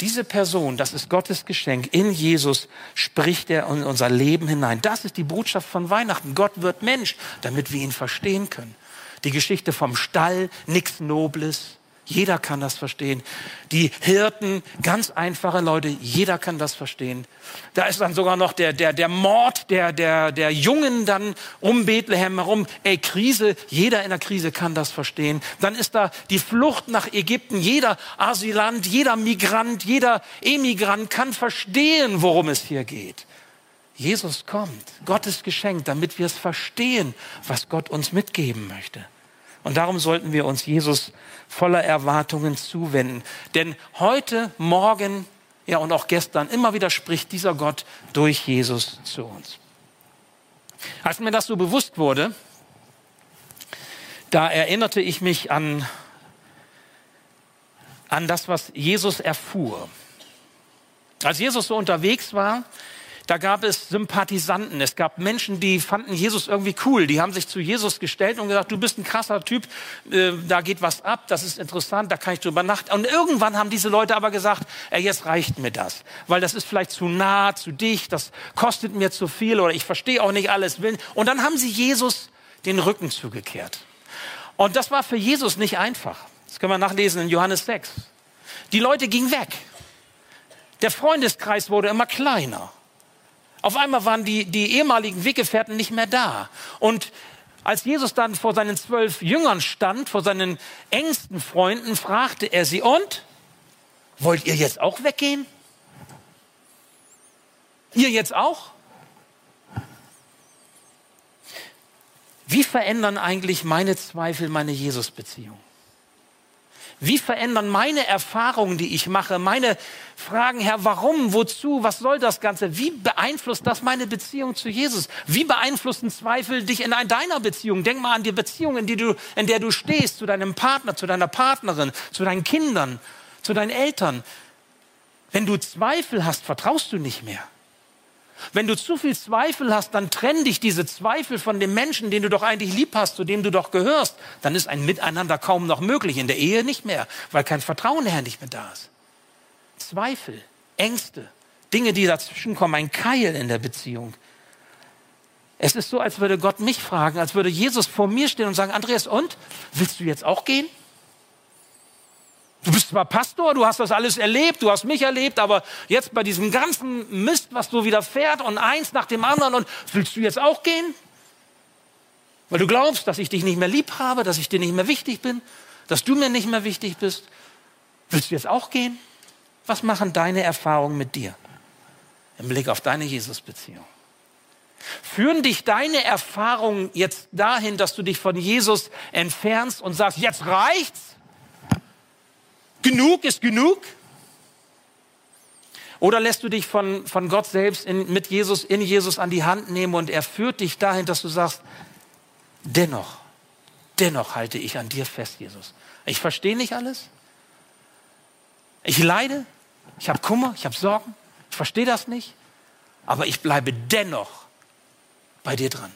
[0.00, 1.92] Diese Person, das ist Gottes Geschenk.
[1.92, 4.80] In Jesus spricht er in unser Leben hinein.
[4.80, 6.34] Das ist die Botschaft von Weihnachten.
[6.34, 8.74] Gott wird Mensch, damit wir ihn verstehen können.
[9.22, 11.76] Die Geschichte vom Stall, nichts Nobles,
[12.08, 13.22] Jeder kann das verstehen.
[13.70, 17.26] Die Hirten, ganz einfache Leute, jeder kann das verstehen.
[17.74, 21.84] Da ist dann sogar noch der, der, der Mord der, der, der Jungen dann um
[21.84, 22.66] Bethlehem herum.
[22.82, 25.42] Ey, Krise, jeder in der Krise kann das verstehen.
[25.60, 27.60] Dann ist da die Flucht nach Ägypten.
[27.60, 33.26] Jeder Asylant, jeder Migrant, jeder Emigrant kann verstehen, worum es hier geht.
[33.96, 37.14] Jesus kommt, Gottes Geschenk, damit wir es verstehen,
[37.46, 39.04] was Gott uns mitgeben möchte.
[39.68, 41.12] Und darum sollten wir uns Jesus
[41.46, 43.22] voller Erwartungen zuwenden.
[43.54, 45.26] Denn heute, morgen,
[45.66, 49.58] ja und auch gestern, immer wieder spricht dieser Gott durch Jesus zu uns.
[51.02, 52.34] Als mir das so bewusst wurde,
[54.30, 55.86] da erinnerte ich mich an,
[58.08, 59.86] an das, was Jesus erfuhr.
[61.24, 62.64] Als Jesus so unterwegs war,
[63.28, 64.80] da gab es Sympathisanten.
[64.80, 67.06] Es gab Menschen, die fanden Jesus irgendwie cool.
[67.06, 69.64] Die haben sich zu Jesus gestellt und gesagt, du bist ein krasser Typ,
[70.10, 72.84] äh, da geht was ab, das ist interessant, da kann ich drüber nach.
[72.90, 76.66] Und irgendwann haben diese Leute aber gesagt, ey, jetzt reicht mir das, weil das ist
[76.66, 80.50] vielleicht zu nah, zu dicht, das kostet mir zu viel oder ich verstehe auch nicht
[80.50, 80.78] alles.
[81.14, 82.30] Und dann haben sie Jesus
[82.64, 83.80] den Rücken zugekehrt.
[84.56, 86.16] Und das war für Jesus nicht einfach.
[86.46, 87.90] Das können wir nachlesen in Johannes 6.
[88.72, 89.48] Die Leute gingen weg.
[90.80, 92.72] Der Freundeskreis wurde immer kleiner.
[93.62, 96.48] Auf einmal waren die, die ehemaligen Weggefährten nicht mehr da.
[96.78, 97.12] Und
[97.64, 100.58] als Jesus dann vor seinen zwölf Jüngern stand, vor seinen
[100.90, 103.24] engsten Freunden, fragte er sie, und?
[104.18, 105.46] Wollt ihr jetzt auch weggehen?
[107.94, 108.70] Ihr jetzt auch?
[112.46, 115.58] Wie verändern eigentlich meine Zweifel meine Jesus-Beziehung?
[117.00, 119.76] Wie verändern meine Erfahrungen, die ich mache, meine
[120.16, 122.76] Fragen, Herr, warum, wozu, was soll das Ganze?
[122.76, 125.08] Wie beeinflusst das meine Beziehung zu Jesus?
[125.26, 127.84] Wie beeinflussen Zweifel dich in deiner Beziehung?
[127.84, 130.96] Denk mal an die Beziehung, in, die du, in der du stehst, zu deinem Partner,
[130.96, 132.98] zu deiner Partnerin, zu deinen Kindern,
[133.42, 134.24] zu deinen Eltern.
[135.30, 137.42] Wenn du Zweifel hast, vertraust du nicht mehr.
[138.52, 142.22] Wenn du zu viel Zweifel hast, dann trenn dich diese Zweifel von dem Menschen, den
[142.22, 144.16] du doch eigentlich lieb hast, zu dem du doch gehörst.
[144.42, 148.06] Dann ist ein Miteinander kaum noch möglich, in der Ehe nicht mehr, weil kein Vertrauen
[148.06, 148.88] her nicht mehr da ist.
[149.78, 150.42] Zweifel,
[150.76, 151.28] Ängste,
[151.72, 154.14] Dinge, die dazwischen kommen, ein Keil in der Beziehung.
[155.58, 158.54] Es ist so, als würde Gott mich fragen, als würde Jesus vor mir stehen und
[158.54, 159.36] sagen, Andreas, und?
[159.72, 160.66] Willst du jetzt auch gehen?
[162.64, 166.12] Du bist zwar Pastor, du hast das alles erlebt, du hast mich erlebt, aber jetzt
[166.12, 170.20] bei diesem ganzen Mist, was so widerfährt und eins nach dem anderen und willst du
[170.20, 170.94] jetzt auch gehen?
[172.50, 174.88] Weil du glaubst, dass ich dich nicht mehr lieb habe, dass ich dir nicht mehr
[174.88, 175.40] wichtig bin,
[175.86, 177.24] dass du mir nicht mehr wichtig bist.
[178.10, 178.98] Willst du jetzt auch gehen?
[179.66, 181.34] Was machen deine Erfahrungen mit dir
[182.38, 183.84] im Blick auf deine Jesus-Beziehung?
[185.02, 190.46] Führen dich deine Erfahrungen jetzt dahin, dass du dich von Jesus entfernst und sagst, jetzt
[190.46, 191.16] reicht's?
[192.82, 193.82] Genug ist genug?
[196.00, 199.42] Oder lässt du dich von, von Gott selbst in, mit Jesus, in Jesus an die
[199.42, 201.60] Hand nehmen und er führt dich dahin, dass du sagst,
[202.62, 203.16] dennoch,
[203.98, 205.74] dennoch halte ich an dir fest, Jesus.
[206.06, 207.08] Ich verstehe nicht alles.
[208.84, 209.44] Ich leide,
[209.98, 211.14] ich habe Kummer, ich habe Sorgen,
[211.50, 212.32] ich verstehe das nicht,
[213.04, 214.46] aber ich bleibe dennoch
[215.42, 215.92] bei dir dran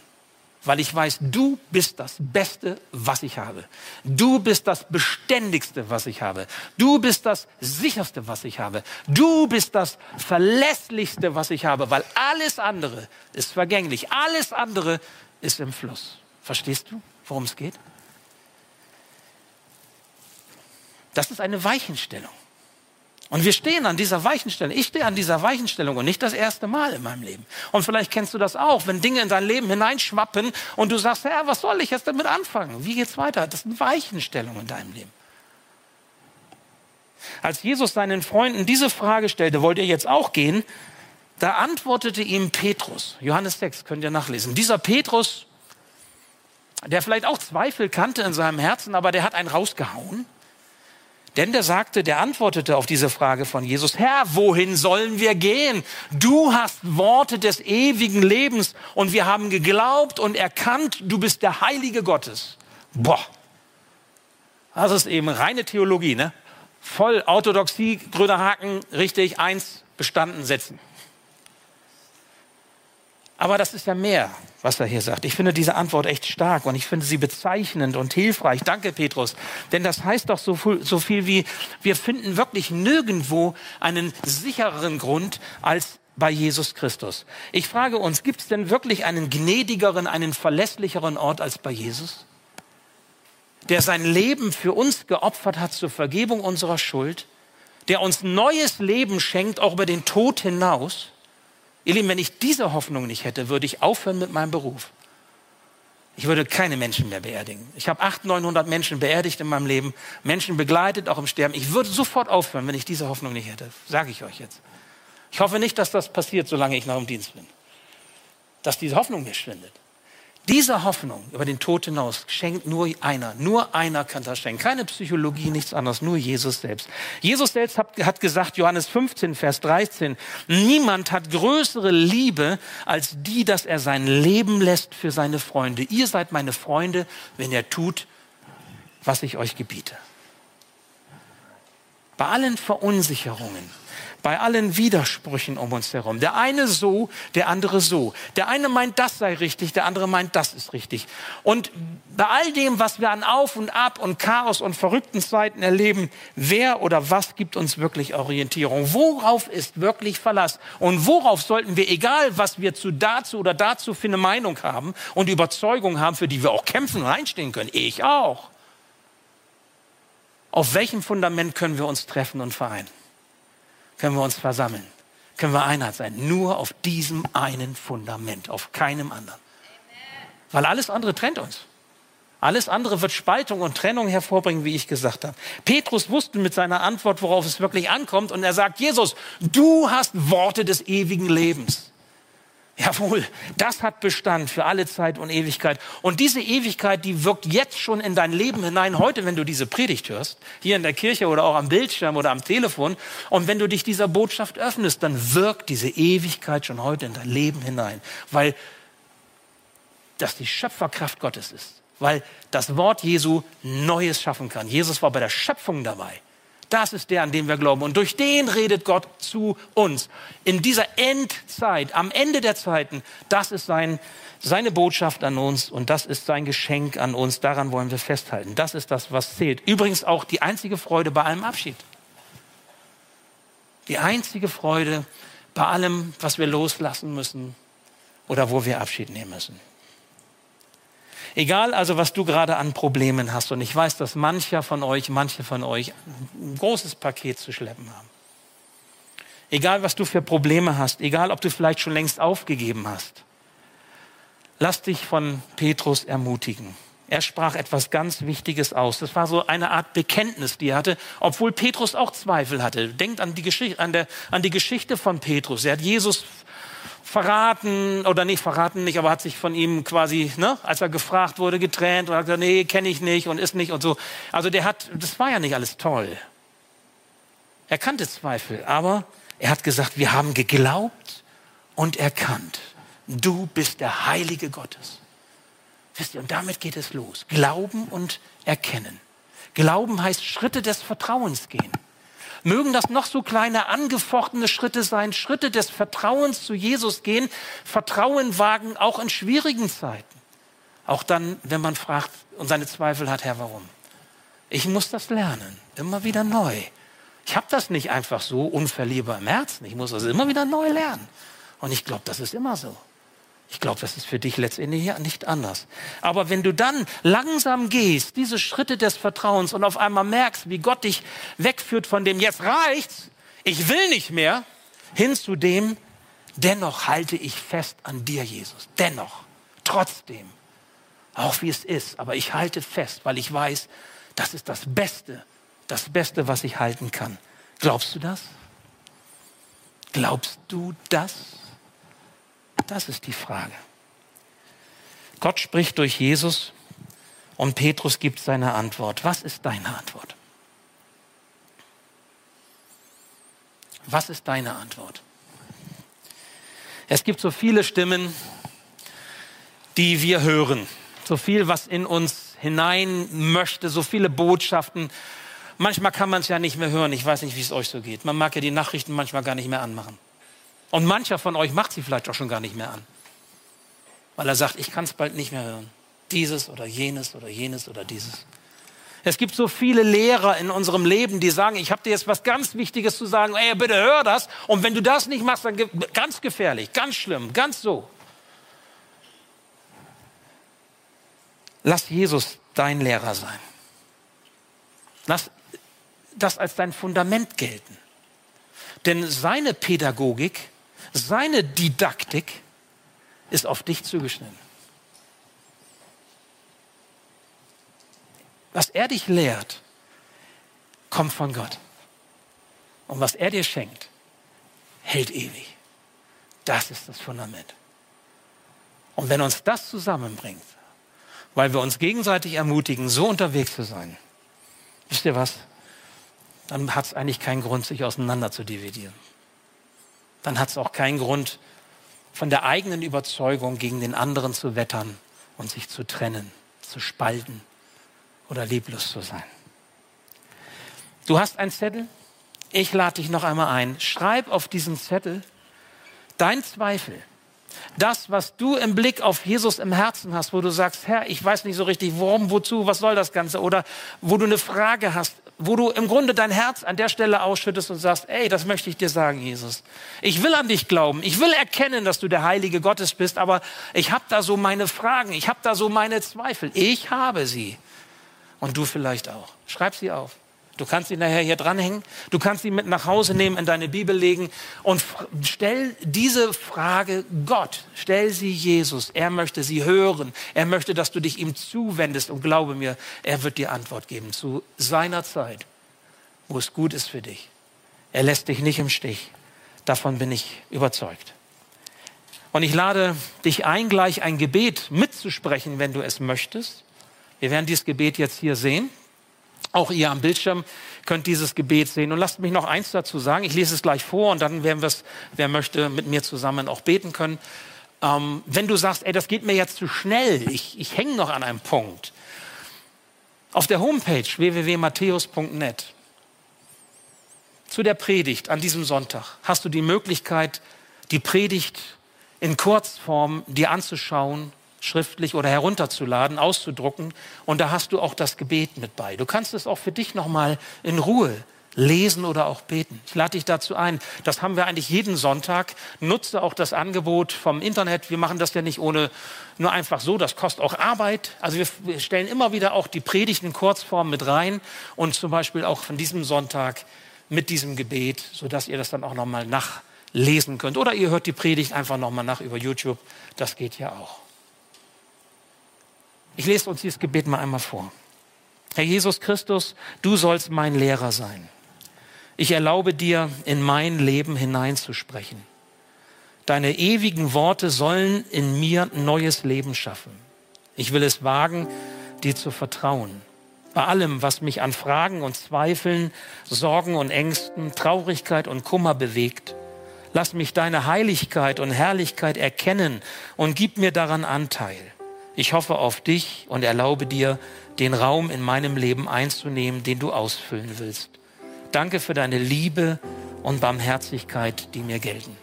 [0.65, 3.65] weil ich weiß, du bist das Beste, was ich habe.
[4.05, 6.47] Du bist das Beständigste, was ich habe.
[6.79, 8.85] Du bist das Sicherste, was ich habe.
[9.09, 14.13] Du bist das Verlässlichste, was ich habe, weil alles andere ist vergänglich.
[14.13, 15.01] Alles andere
[15.41, 16.19] ist im Fluss.
[16.43, 17.75] Verstehst du, worum es geht?
[21.15, 22.31] Das ist eine Weichenstellung.
[23.33, 24.77] Und wir stehen an dieser Weichenstellung.
[24.77, 27.47] Ich stehe an dieser Weichenstellung und nicht das erste Mal in meinem Leben.
[27.71, 31.25] Und vielleicht kennst du das auch, wenn Dinge in dein Leben hineinschwappen und du sagst,
[31.25, 32.85] ja, was soll ich jetzt damit anfangen?
[32.85, 33.47] Wie geht's weiter?
[33.47, 35.11] Das sind Weichenstellungen in deinem Leben.
[37.41, 40.63] Als Jesus seinen Freunden diese Frage stellte, wollt ihr jetzt auch gehen?
[41.39, 43.17] Da antwortete ihm Petrus.
[43.21, 44.55] Johannes 6 könnt ihr nachlesen.
[44.55, 45.47] Dieser Petrus,
[46.87, 50.27] der vielleicht auch Zweifel kannte in seinem Herzen, aber der hat einen rausgehauen.
[51.37, 55.83] Denn der sagte, der antwortete auf diese Frage von Jesus, Herr, wohin sollen wir gehen?
[56.11, 61.63] Du hast Worte des ewigen Lebens und wir haben geglaubt und erkannt, du bist der
[61.63, 62.59] Heilige Gottes.
[62.93, 63.21] Boah,
[64.75, 66.33] das ist eben reine Theologie, ne?
[66.83, 70.79] Voll Orthodoxie, grüner Haken, richtig, eins bestanden setzen.
[73.43, 74.31] Aber das ist ja mehr,
[74.63, 75.25] was er hier sagt.
[75.25, 78.61] Ich finde diese Antwort echt stark und ich finde sie bezeichnend und hilfreich.
[78.61, 79.35] Danke, Petrus.
[79.73, 81.45] Denn das heißt doch so viel, so viel wie,
[81.83, 87.27] wir finden wirklich nirgendwo einen sichereren Grund als bei Jesus Christus.
[87.51, 92.27] Ich frage uns, gibt es denn wirklich einen gnädigeren, einen verlässlicheren Ort als bei Jesus?
[93.69, 97.27] der sein Leben für uns geopfert hat zur Vergebung unserer Schuld,
[97.87, 101.12] der uns neues Leben schenkt, auch über den Tod hinaus.
[101.85, 104.91] Ihr Lieben, wenn ich diese Hoffnung nicht hätte, würde ich aufhören mit meinem Beruf.
[106.17, 107.67] Ich würde keine Menschen mehr beerdigen.
[107.75, 111.55] Ich habe 800, 900 Menschen beerdigt in meinem Leben, Menschen begleitet, auch im Sterben.
[111.55, 113.71] Ich würde sofort aufhören, wenn ich diese Hoffnung nicht hätte.
[113.89, 114.61] Sage ich euch jetzt.
[115.31, 117.47] Ich hoffe nicht, dass das passiert, solange ich noch im Dienst bin.
[118.63, 119.73] Dass diese Hoffnung mir schwindet.
[120.49, 123.35] Diese Hoffnung über den Tod hinaus schenkt nur einer.
[123.39, 124.61] Nur einer kann das schenken.
[124.61, 126.89] Keine Psychologie, nichts anderes, nur Jesus selbst.
[127.21, 130.17] Jesus selbst hat, hat, gesagt, Johannes 15, Vers 13,
[130.49, 135.83] niemand hat größere Liebe als die, dass er sein Leben lässt für seine Freunde.
[135.83, 138.09] Ihr seid meine Freunde, wenn ihr tut,
[139.05, 139.97] was ich euch gebiete.
[142.17, 143.71] Bei allen Verunsicherungen,
[144.23, 146.21] bei allen Widersprüchen um uns herum.
[146.21, 148.15] Der eine so, der andere so.
[148.37, 151.07] Der eine meint, das sei richtig, der andere meint, das ist richtig.
[151.43, 151.71] Und
[152.17, 156.11] bei all dem, was wir an Auf und Ab und Chaos und verrückten Zeiten erleben,
[156.37, 158.93] wer oder was gibt uns wirklich Orientierung?
[158.93, 160.61] Worauf ist wirklich Verlass?
[160.79, 164.95] Und worauf sollten wir, egal was wir zu dazu oder dazu für eine Meinung haben
[165.15, 167.71] und Überzeugung haben, für die wir auch kämpfen und einstehen können?
[167.73, 168.51] Ich auch.
[170.53, 173.02] Auf welchem Fundament können wir uns treffen und vereinen?
[174.03, 174.85] Können wir uns versammeln,
[175.37, 176.27] können wir Einheit sein.
[176.27, 179.39] Nur auf diesem einen Fundament, auf keinem anderen.
[180.51, 181.61] Weil alles andere trennt uns.
[182.41, 185.37] Alles andere wird Spaltung und Trennung hervorbringen, wie ich gesagt habe.
[185.65, 190.11] Petrus wusste mit seiner Antwort, worauf es wirklich ankommt, und er sagt, Jesus, du hast
[190.15, 191.92] Worte des ewigen Lebens.
[192.79, 193.25] Jawohl,
[193.59, 195.79] das hat Bestand für alle Zeit und Ewigkeit.
[196.01, 199.67] Und diese Ewigkeit, die wirkt jetzt schon in dein Leben hinein, heute, wenn du diese
[199.67, 202.97] Predigt hörst, hier in der Kirche oder auch am Bildschirm oder am Telefon.
[203.29, 207.29] Und wenn du dich dieser Botschaft öffnest, dann wirkt diese Ewigkeit schon heute in dein
[207.29, 208.01] Leben hinein,
[208.31, 208.55] weil
[210.17, 214.67] das die Schöpferkraft Gottes ist, weil das Wort Jesu Neues schaffen kann.
[214.67, 216.21] Jesus war bei der Schöpfung dabei.
[216.73, 217.83] Das ist der, an den wir glauben.
[217.83, 220.09] Und durch den redet Gott zu uns.
[220.45, 223.99] In dieser Endzeit, am Ende der Zeiten, das ist sein,
[224.41, 227.41] seine Botschaft an uns und das ist sein Geschenk an uns.
[227.41, 228.55] Daran wollen wir festhalten.
[228.55, 229.61] Das ist das, was zählt.
[229.69, 231.77] Übrigens auch die einzige Freude bei allem Abschied.
[233.89, 235.05] Die einzige Freude
[235.53, 237.55] bei allem, was wir loslassen müssen
[238.29, 239.61] oder wo wir Abschied nehmen müssen.
[241.35, 243.53] Egal also, was du gerade an Problemen hast.
[243.53, 245.93] Und ich weiß, dass mancher von euch, manche von euch
[246.35, 248.09] ein großes Paket zu schleppen haben.
[249.51, 253.25] Egal, was du für Probleme hast, egal, ob du vielleicht schon längst aufgegeben hast.
[254.59, 256.75] Lass dich von Petrus ermutigen.
[257.09, 258.99] Er sprach etwas ganz Wichtiges aus.
[258.99, 262.89] Das war so eine Art Bekenntnis, die er hatte, obwohl Petrus auch Zweifel hatte.
[262.89, 265.67] Denkt an die, Geschichte, an, der, an die Geschichte von Petrus.
[265.67, 266.25] Er hat Jesus
[267.13, 271.39] verraten oder nicht verraten nicht, aber hat sich von ihm quasi, ne, als er gefragt
[271.39, 273.99] wurde, getrennt und hat gesagt, nee, kenne ich nicht und ist nicht und so.
[274.33, 276.17] Also der hat, das war ja nicht alles toll.
[277.69, 279.05] Er kannte Zweifel, aber
[279.39, 281.23] er hat gesagt, wir haben geglaubt
[281.75, 282.61] und erkannt.
[283.07, 284.99] Du bist der Heilige Gottes.
[285.97, 287.27] Wisst ihr, und damit geht es los.
[287.29, 288.99] Glauben und erkennen.
[289.53, 291.73] Glauben heißt Schritte des Vertrauens gehen.
[292.45, 297.29] Mögen das noch so kleine angefochtene Schritte sein, Schritte des Vertrauens zu Jesus gehen,
[297.65, 300.05] Vertrauen wagen, auch in schwierigen Zeiten.
[300.87, 303.69] Auch dann, wenn man fragt und seine Zweifel hat, Herr, warum?
[304.51, 306.63] Ich muss das lernen, immer wieder neu.
[307.25, 309.65] Ich habe das nicht einfach so unverlierbar im Herzen.
[309.65, 311.09] Ich muss das immer wieder neu lernen.
[311.61, 312.77] Und ich glaube, das ist immer so.
[313.53, 315.67] Ich glaube, das ist für dich letztendlich nicht anders.
[316.01, 320.57] Aber wenn du dann langsam gehst, diese Schritte des Vertrauens und auf einmal merkst, wie
[320.57, 321.03] Gott dich
[321.37, 323.11] wegführt von dem, jetzt reicht's,
[323.45, 324.45] ich will nicht mehr,
[324.95, 325.77] hin zu dem,
[326.37, 328.69] dennoch halte ich fest an dir, Jesus.
[328.79, 329.21] Dennoch,
[329.65, 330.31] trotzdem,
[331.13, 333.69] auch wie es ist, aber ich halte fest, weil ich weiß,
[334.15, 335.23] das ist das Beste,
[335.67, 337.19] das Beste, was ich halten kann.
[337.59, 338.23] Glaubst du das?
[339.93, 341.13] Glaubst du das?
[342.73, 343.53] Das ist die Frage.
[345.21, 346.53] Gott spricht durch Jesus
[347.37, 349.05] und Petrus gibt seine Antwort.
[349.05, 350.15] Was ist deine Antwort?
[353.85, 355.03] Was ist deine Antwort?
[356.89, 358.15] Es gibt so viele Stimmen,
[359.77, 360.67] die wir hören.
[361.05, 364.91] So viel, was in uns hinein möchte, so viele Botschaften.
[365.59, 366.95] Manchmal kann man es ja nicht mehr hören.
[366.95, 368.07] Ich weiß nicht, wie es euch so geht.
[368.07, 369.99] Man mag ja die Nachrichten manchmal gar nicht mehr anmachen.
[370.73, 372.83] Und mancher von euch macht sie vielleicht auch schon gar nicht mehr an.
[374.17, 375.71] Weil er sagt, ich kann es bald nicht mehr hören.
[376.11, 378.25] Dieses oder jenes oder jenes oder dieses.
[379.05, 382.23] Es gibt so viele Lehrer in unserem Leben, die sagen, ich habe dir jetzt was
[382.23, 384.31] ganz Wichtiges zu sagen, ey, bitte hör das.
[384.47, 385.61] Und wenn du das nicht machst, dann
[385.93, 387.87] ganz gefährlich, ganz schlimm, ganz so.
[391.65, 393.39] Lass Jesus dein Lehrer sein.
[395.07, 395.31] Lass
[396.17, 397.77] das als dein Fundament gelten.
[398.87, 400.49] Denn seine Pädagogik,
[400.93, 402.43] seine Didaktik
[403.31, 404.39] ist auf dich zugeschnitten.
[408.53, 409.63] Was er dich lehrt,
[410.91, 411.59] kommt von Gott.
[412.87, 413.89] Und was er dir schenkt,
[414.83, 415.57] hält ewig.
[416.45, 417.55] Das ist das Fundament.
[418.95, 420.43] Und wenn uns das zusammenbringt,
[421.35, 423.97] weil wir uns gegenseitig ermutigen, so unterwegs zu sein,
[424.91, 425.35] wisst ihr was?
[426.49, 428.93] Dann hat es eigentlich keinen Grund, sich auseinander zu dividieren.
[430.23, 431.39] Dann hat es auch keinen Grund,
[432.13, 434.99] von der eigenen Überzeugung gegen den anderen zu wettern
[435.39, 437.41] und sich zu trennen, zu spalten
[438.29, 439.25] oder lieblos zu sein.
[441.07, 441.87] Du hast einen Zettel?
[442.51, 443.81] Ich lade dich noch einmal ein.
[443.81, 445.23] Schreib auf diesen Zettel
[446.19, 447.03] dein Zweifel.
[447.79, 451.23] Das, was du im Blick auf Jesus im Herzen hast, wo du sagst, Herr, ich
[451.23, 453.41] weiß nicht so richtig, warum, wozu, was soll das Ganze?
[453.41, 453.65] Oder
[454.01, 455.15] wo du eine Frage hast,
[455.47, 458.71] wo du im Grunde dein Herz an der Stelle ausschüttest und sagst, ey, das möchte
[458.71, 459.63] ich dir sagen, Jesus.
[460.01, 461.03] Ich will an dich glauben.
[461.03, 463.41] Ich will erkennen, dass du der Heilige Gottes bist, aber
[463.75, 466.51] ich habe da so meine Fragen, ich habe da so meine Zweifel.
[466.55, 467.59] Ich habe sie.
[468.41, 469.29] Und du vielleicht auch.
[469.47, 470.17] Schreib sie auf.
[470.59, 471.83] Du kannst sie nachher hier dranhängen.
[472.11, 474.31] Du kannst sie mit nach Hause nehmen, in deine Bibel legen
[474.63, 474.85] und
[475.23, 477.65] stell diese Frage Gott.
[477.75, 478.91] Stell sie Jesus.
[478.91, 480.13] Er möchte sie hören.
[480.35, 484.13] Er möchte, dass du dich ihm zuwendest und glaube mir, er wird dir Antwort geben
[484.13, 485.47] zu seiner Zeit,
[486.29, 487.29] wo es gut ist für dich.
[487.93, 489.11] Er lässt dich nicht im Stich.
[489.65, 491.15] Davon bin ich überzeugt.
[492.33, 496.65] Und ich lade dich ein, gleich ein Gebet mitzusprechen, wenn du es möchtest.
[497.21, 498.71] Wir werden dieses Gebet jetzt hier sehen.
[499.53, 500.45] Auch ihr am Bildschirm
[500.87, 501.93] könnt dieses Gebet sehen.
[501.93, 503.25] Und lasst mich noch eins dazu sagen.
[503.25, 504.83] Ich lese es gleich vor und dann werden wir es,
[505.13, 507.19] wer möchte, mit mir zusammen auch beten können.
[507.83, 511.11] Ähm, wenn du sagst, ey, das geht mir jetzt zu schnell, ich, ich hänge noch
[511.11, 511.93] an einem Punkt.
[513.33, 515.67] Auf der Homepage www.matthäus.net
[517.49, 520.41] zu der Predigt an diesem Sonntag hast du die Möglichkeit,
[520.91, 521.61] die Predigt
[522.19, 524.33] in Kurzform dir anzuschauen
[524.63, 526.95] schriftlich oder herunterzuladen, auszudrucken.
[527.27, 528.97] Und da hast du auch das Gebet mit bei.
[528.97, 531.15] Du kannst es auch für dich nochmal in Ruhe
[531.55, 532.81] lesen oder auch beten.
[532.87, 533.81] Ich lade dich dazu ein.
[534.05, 535.55] Das haben wir eigentlich jeden Sonntag.
[535.81, 537.91] Nutze auch das Angebot vom Internet.
[537.91, 538.91] Wir machen das ja nicht ohne
[539.37, 539.99] nur einfach so.
[539.99, 541.17] Das kostet auch Arbeit.
[541.21, 544.41] Also wir stellen immer wieder auch die Predigten in Kurzform mit rein
[544.77, 546.65] und zum Beispiel auch von diesem Sonntag
[547.09, 550.57] mit diesem Gebet, sodass ihr das dann auch nochmal nachlesen könnt.
[550.57, 552.79] Oder ihr hört die Predigt einfach nochmal nach über YouTube.
[553.17, 554.02] Das geht ja auch.
[556.17, 557.73] Ich lese uns dieses Gebet mal einmal vor.
[558.55, 561.29] Herr Jesus Christus, du sollst mein Lehrer sein.
[562.17, 565.23] Ich erlaube dir, in mein Leben hineinzusprechen.
[566.27, 569.93] Deine ewigen Worte sollen in mir neues Leben schaffen.
[570.55, 571.49] Ich will es wagen,
[572.05, 573.01] dir zu vertrauen.
[573.55, 575.93] Bei allem, was mich an Fragen und Zweifeln,
[576.25, 579.35] Sorgen und Ängsten, Traurigkeit und Kummer bewegt,
[579.93, 582.83] lass mich deine Heiligkeit und Herrlichkeit erkennen
[583.17, 584.72] und gib mir daran Anteil.
[585.15, 587.19] Ich hoffe auf dich und erlaube dir,
[587.59, 590.89] den Raum in meinem Leben einzunehmen, den du ausfüllen willst.
[591.53, 592.79] Danke für deine Liebe
[593.23, 595.17] und Barmherzigkeit, die mir gelten.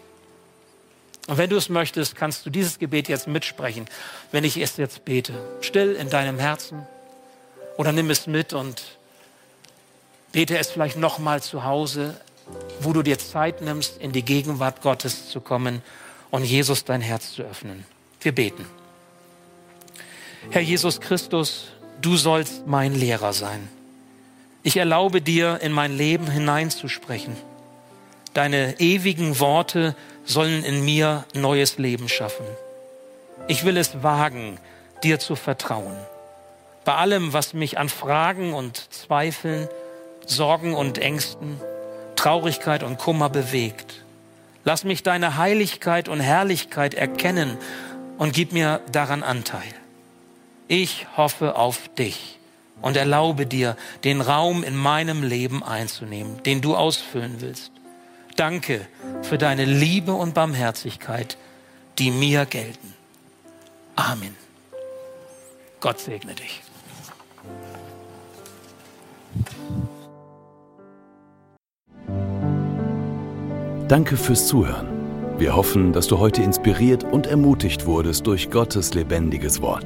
[1.27, 3.85] Und wenn du es möchtest, kannst du dieses Gebet jetzt mitsprechen,
[4.31, 5.33] wenn ich es jetzt bete.
[5.61, 6.87] Still in deinem Herzen
[7.77, 8.81] oder nimm es mit und
[10.31, 12.19] bete es vielleicht nochmal zu Hause,
[12.79, 15.81] wo du dir Zeit nimmst, in die Gegenwart Gottes zu kommen
[16.31, 17.85] und Jesus dein Herz zu öffnen.
[18.21, 18.78] Wir beten.
[20.49, 21.67] Herr Jesus Christus,
[22.01, 23.67] du sollst mein Lehrer sein.
[24.63, 27.35] Ich erlaube dir, in mein Leben hineinzusprechen.
[28.33, 32.45] Deine ewigen Worte sollen in mir neues Leben schaffen.
[33.47, 34.59] Ich will es wagen,
[35.03, 35.95] dir zu vertrauen.
[36.85, 39.67] Bei allem, was mich an Fragen und Zweifeln,
[40.25, 41.59] Sorgen und Ängsten,
[42.15, 44.03] Traurigkeit und Kummer bewegt.
[44.65, 47.57] Lass mich deine Heiligkeit und Herrlichkeit erkennen
[48.17, 49.73] und gib mir daran Anteil.
[50.71, 52.37] Ich hoffe auf dich
[52.83, 57.71] und erlaube dir, den Raum in meinem Leben einzunehmen, den du ausfüllen willst.
[58.35, 58.87] Danke
[59.23, 61.37] für deine Liebe und Barmherzigkeit,
[61.97, 62.93] die mir gelten.
[63.95, 64.35] Amen.
[65.79, 66.61] Gott segne dich.
[73.87, 74.87] Danke fürs Zuhören.
[75.39, 79.85] Wir hoffen, dass du heute inspiriert und ermutigt wurdest durch Gottes lebendiges Wort.